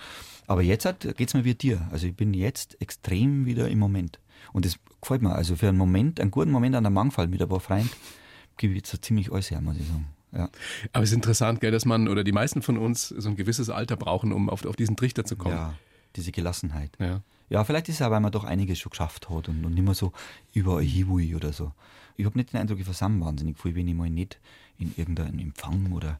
[0.47, 1.87] Aber jetzt halt, geht's mir wie dir.
[1.91, 4.19] Also ich bin jetzt extrem wieder im Moment.
[4.53, 5.33] Und das gefällt mir.
[5.33, 7.89] Also für einen Moment, einen guten Moment an der Mangfall mit ein paar Freunden,
[8.57, 10.07] gebe ich jetzt so ziemlich alles her, muss ich sagen.
[10.33, 10.49] Ja.
[10.93, 13.69] Aber es ist interessant, gell, dass man oder die meisten von uns so ein gewisses
[13.69, 15.55] Alter brauchen, um auf, auf diesen Trichter zu kommen.
[15.55, 15.73] ja,
[16.15, 16.91] diese Gelassenheit.
[16.99, 17.21] Ja.
[17.49, 19.83] Ja, vielleicht ist es auch, weil man doch einiges schon geschafft hat und, und nicht
[19.83, 20.11] mehr so
[20.53, 21.71] überall hin will oder so.
[22.17, 24.37] Ich habe nicht den Eindruck, ich versammle wahnsinnig viel, wenn ich mal nicht
[24.79, 26.19] in irgendeinem Empfang oder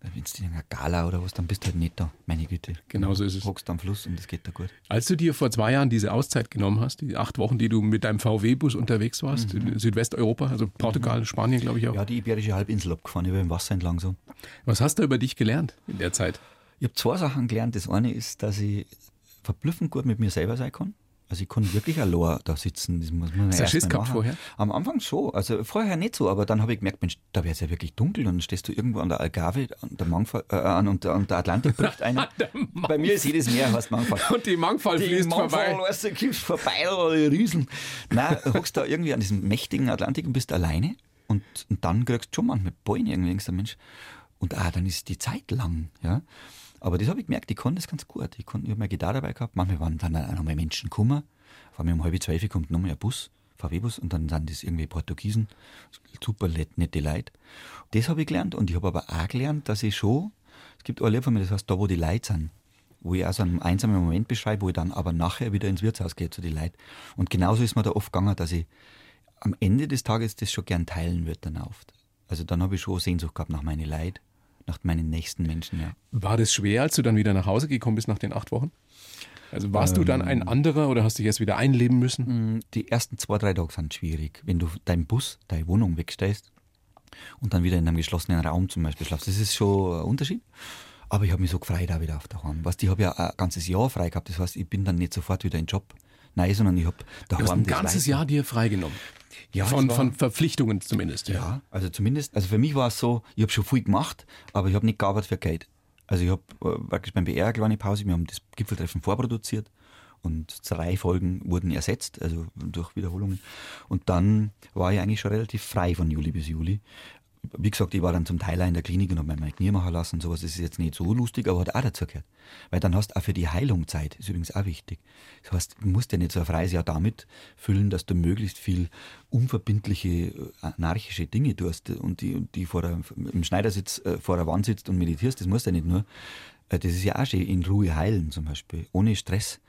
[0.00, 2.10] wenn du in einer Gala oder was, dann bist du halt nicht da.
[2.26, 2.74] Meine Güte.
[2.88, 3.44] Genau so ist es.
[3.44, 4.68] Hockst am Fluss und es geht da gut.
[4.88, 7.82] Als du dir vor zwei Jahren diese Auszeit genommen hast, die acht Wochen, die du
[7.82, 11.94] mit deinem VW-Bus unterwegs warst, in Südwesteuropa, also Portugal, Spanien, glaube ich auch.
[11.94, 14.14] Ja, die Iberische Halbinsel abgefahren, über dem Wasser entlang so.
[14.64, 16.38] Was hast du über dich gelernt in der Zeit?
[16.78, 17.74] Ich habe zwei Sachen gelernt.
[17.74, 18.86] Das eine ist, dass ich
[19.42, 20.94] verblüffend gut mit mir selber sein kann.
[21.28, 23.00] Also ich kann wirklich allein da sitzen.
[23.00, 24.12] Das muss man Hast du erst Schiss mal gehabt machen.
[24.14, 24.36] vorher?
[24.56, 25.34] Am Anfang schon.
[25.34, 27.94] Also vorher nicht so, aber dann habe ich gemerkt, Mensch, da wird es ja wirklich
[27.94, 31.04] dunkel und dann stehst du irgendwo an der Algarve an der Mangfall, äh, an und,
[31.04, 32.28] und der Atlantik bricht einer.
[32.74, 34.20] Bei mir ist jedes Meer heißt Mangfall.
[34.34, 35.76] Und die Mangfall fließt vorbei.
[35.78, 37.68] Weißt du, kommst vorbei, die Riesen.
[38.10, 42.04] Nein, du hockst da irgendwie an diesem mächtigen Atlantik und bist alleine und, und dann
[42.04, 43.76] kriegst du schon manchmal Ballen irgendwie, denkst du, Mensch.
[44.38, 46.22] Und ah, dann ist die Zeit lang, ja.
[46.80, 48.30] Aber das habe ich gemerkt, ich kann das ganz gut.
[48.38, 51.22] Ich, ich habe meine Gitarre dabei gehabt, manchmal waren dann auch nochmal Menschen gekommen.
[51.72, 54.86] Vor allem um halb zwölf kommt nochmal ein Bus, VW-Bus, und dann sind das irgendwie
[54.86, 55.48] Portugiesen,
[56.22, 57.32] super nette Leute.
[57.92, 60.32] Das habe ich gelernt und ich habe aber auch gelernt, dass ich schon,
[60.78, 62.50] es gibt ein Lied von mir, das heißt, da wo die Leute sind
[63.00, 65.82] wo ich auch so einen einsamen Moment beschreibe, wo ich dann aber nachher wieder ins
[65.82, 66.76] Wirtshaus gehe zu den Leuten.
[67.16, 68.66] Und genauso ist mir da oft gegangen, dass ich
[69.40, 71.92] am Ende des Tages das schon gern teilen würde dann oft.
[72.26, 74.20] Also dann habe ich schon Sehnsucht gehabt nach meinen Leid,
[74.68, 75.92] nach meinen nächsten Menschen, ja.
[76.12, 78.70] War das schwer, als du dann wieder nach Hause gekommen bist nach den acht Wochen?
[79.50, 82.56] Also warst du dann ein anderer oder hast dich erst wieder einleben müssen?
[82.56, 84.42] Mm, Die ersten zwei, drei Tage sind schwierig.
[84.44, 86.52] Wenn du deinen Bus, deine Wohnung wegstellst
[87.40, 90.42] und dann wieder in einem geschlossenen Raum zum Beispiel schlafst, das ist schon ein Unterschied.
[91.08, 92.62] Aber ich habe mich so gefreut auch wieder auf der Heim.
[92.62, 94.28] Weißt, ich habe ja ein ganzes Jahr frei gehabt.
[94.28, 95.94] Das heißt, ich bin dann nicht sofort wieder in den Job.
[96.34, 96.96] Nein, sondern ich habe
[97.28, 98.96] Du hast daheim ein das ganzes weiter- Jahr dir freigenommen.
[99.52, 101.28] Ja, von, war- von Verpflichtungen zumindest.
[101.28, 104.68] Ja, also zumindest, also für mich war es so, ich habe schon viel gemacht, aber
[104.68, 105.66] ich habe nicht gearbeitet für Geld.
[106.06, 109.70] Also ich habe äh, wirklich beim BR eine Pause, wir haben das Gipfeltreffen vorproduziert
[110.22, 113.40] und drei Folgen wurden ersetzt, also durch Wiederholungen.
[113.88, 116.80] Und dann war ich eigentlich schon relativ frei von Juli bis Juli.
[117.56, 119.54] Wie gesagt, ich war dann zum Teil auch in der Klinik und habe mir mein
[119.54, 120.40] Knie machen lassen und sowas.
[120.40, 122.24] Das ist jetzt nicht so lustig, aber hat auch dazu gehört.
[122.70, 124.98] Weil dann hast du auch für die Heilung Zeit, ist übrigens auch wichtig.
[125.42, 127.26] Das heißt, du musst ja nicht so ein freies Jahr damit
[127.56, 128.88] füllen, dass du möglichst viel
[129.30, 134.36] unverbindliche, äh, anarchische Dinge tust und die, und die vor der, im Schneidersitz äh, vor
[134.36, 135.40] der Wand sitzt und meditierst.
[135.40, 136.04] Das musst du ja nicht nur.
[136.68, 139.60] Äh, Das ist ja auch schön, in Ruhe heilen zum Beispiel, ohne Stress,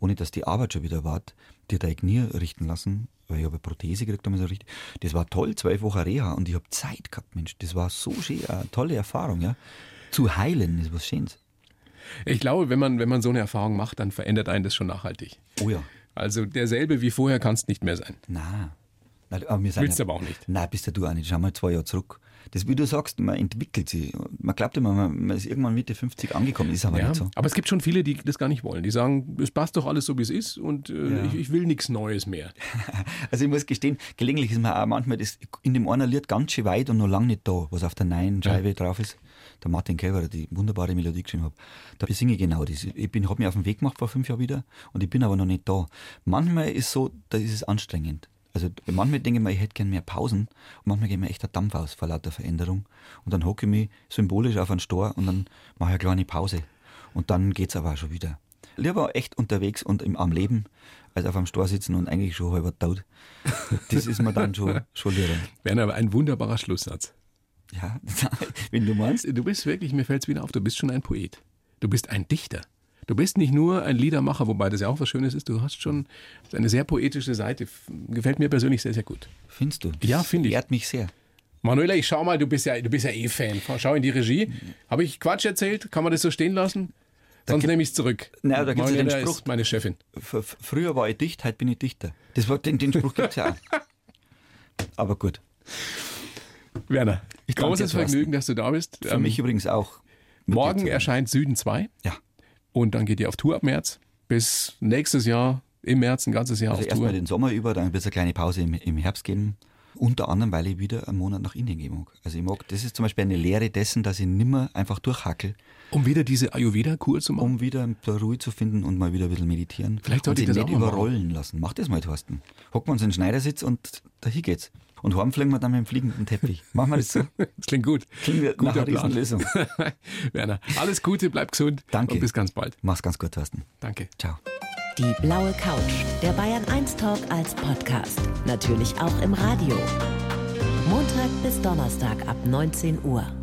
[0.00, 1.34] ohne dass die Arbeit schon wieder wart,
[1.70, 4.68] dir dein Knie richten lassen, weil ich habe eine Prothese gekriegt damals so richtig.
[5.00, 7.56] Das war toll, zwölf Wochen Reha und ich habe Zeit gehabt, Mensch.
[7.58, 9.56] Das war so schön, eine tolle Erfahrung, ja.
[10.10, 11.38] Zu heilen ist was Schönes.
[12.24, 14.88] Ich glaube, wenn man, wenn man so eine Erfahrung macht, dann verändert einen das schon
[14.88, 15.38] nachhaltig.
[15.60, 15.82] Oh ja.
[16.14, 18.16] Also derselbe wie vorher kannst nicht mehr sein.
[18.26, 18.72] Nein.
[19.30, 20.48] Nein, aber wir Willst ja, aber auch nicht.
[20.48, 21.28] Nein, bist ja du auch nicht.
[21.28, 22.18] Schau mal zwei Jahre zurück.
[22.52, 24.12] Das, wie du sagst, man entwickelt sich.
[24.38, 27.30] Man glaubt immer, man, man ist irgendwann Mitte 50 angekommen, ist aber Ja, nicht so.
[27.34, 28.82] aber es gibt schon viele, die das gar nicht wollen.
[28.82, 31.24] Die sagen, es passt doch alles so, wie es ist und äh, Ja.
[31.24, 32.52] ich, ich will nichts Neues mehr.
[33.30, 36.52] Also ich muss gestehen, gelegentlich ist mir auch manchmal das in dem einen Lied ganz
[36.52, 39.16] schön weit und noch lange nicht da, was auf der neuen Scheibe drauf ist.
[39.62, 41.52] Der Martin Kelber, der die wunderbare Melodie geschrieben hat.
[41.98, 42.84] Da singe ich genau das.
[42.84, 45.22] Ich bin, habe mich auf den Weg gemacht vor fünf Jahren wieder und ich bin
[45.22, 45.86] aber noch nicht da.
[46.24, 48.28] Manchmal ist so, da ist es anstrengend.
[48.52, 50.48] Also manchmal denke ich mir, ich hätte gern mehr Pausen
[50.78, 52.86] und manchmal geht mir echt der Dampf aus vor lauter Veränderung.
[53.24, 55.46] Und dann hocke ich mich symbolisch auf einen Stor und dann
[55.78, 56.62] mache ich eine kleine Pause.
[57.14, 58.38] Und dann geht's aber auch schon wieder.
[58.76, 60.64] Lieber echt unterwegs und im, am Leben,
[61.14, 63.04] als auf einem Stor sitzen und eigentlich schon halber tot.
[63.90, 65.34] Das ist mir dann schon, schon lieber.
[65.64, 67.14] Werner, ein wunderbarer Schlusssatz.
[67.72, 68.00] Ja,
[68.70, 69.26] wenn du meinst.
[69.26, 71.42] Du bist wirklich, mir fällt es wieder auf, du bist schon ein Poet.
[71.80, 72.62] Du bist ein Dichter.
[73.10, 75.48] Du bist nicht nur ein Liedermacher, wobei das ja auch was Schönes ist.
[75.48, 76.06] Du hast schon
[76.52, 77.66] eine sehr poetische Seite.
[78.06, 79.28] Gefällt mir persönlich sehr, sehr gut.
[79.48, 79.90] Findest du?
[80.00, 80.54] Ja, finde ich.
[80.54, 81.08] Ehrt mich sehr.
[81.62, 83.60] Manuela, ich schau mal, du bist ja, du bist ja eh Fan.
[83.78, 84.52] Schau in die Regie.
[84.88, 85.90] Habe ich Quatsch erzählt?
[85.90, 86.92] Kann man das so stehen lassen?
[87.48, 88.30] Sonst nehme ich es zurück.
[88.42, 89.40] Nein, da gibt's ja den Spruch.
[89.44, 89.96] meine Chefin.
[90.20, 92.14] Früher war ich dicht, heute bin ich Dichter.
[92.34, 93.80] Das war, den, den Spruch gibt's ja auch.
[94.94, 95.40] Aber gut.
[96.86, 97.90] Werner, Ich großes.
[97.90, 98.98] Vergnügen, dass du da bist.
[99.02, 99.94] Für Ähm, mich übrigens auch.
[100.46, 102.12] Morgen erscheint Süden 2 Ja.
[102.72, 103.98] Und dann geht ihr auf Tour ab März.
[104.28, 106.92] Bis nächstes Jahr, im März, ein ganzes Jahr Also auf Tour.
[106.92, 109.56] erstmal den Sommer über, dann wird es eine kleine Pause im, im Herbst geben.
[109.96, 112.06] Unter anderem, weil ich wieder einen Monat nach Indien gehen mag.
[112.24, 115.54] Also ich mag, das ist zum Beispiel eine Lehre dessen, dass ich nimmer einfach durchhackel,
[115.90, 117.44] Um wieder diese Ayurveda-Kur zu machen.
[117.44, 120.00] um wieder ein bisschen Ruhe zu finden und mal wieder ein bisschen meditieren.
[120.02, 120.88] Vielleicht sollte und ich das nicht auch mal machen.
[120.90, 121.58] überrollen lassen.
[121.60, 122.40] Mach das mal, Thorsten.
[122.72, 124.70] Hocken wir uns in den Schneidersitz und dahin geht's.
[125.02, 126.62] Und heim fliegen wir dann mit dem fliegenden Teppich.
[126.72, 127.20] Machen wir das so?
[127.36, 128.06] Das klingt gut.
[128.22, 129.06] Klingt nach Guter einer Plan.
[129.06, 129.44] Riesenlösung.
[130.32, 131.84] Werner, alles Gute, bleib gesund.
[131.90, 132.14] Danke.
[132.14, 132.76] Und bis ganz bald.
[132.82, 133.64] Mach's ganz gut, Thorsten.
[133.80, 134.08] Danke.
[134.18, 134.38] Ciao.
[134.98, 138.20] Die blaue Couch, der Bayern 1 Talk als Podcast.
[138.46, 139.76] Natürlich auch im Radio.
[140.88, 143.39] Montag bis Donnerstag ab 19 Uhr.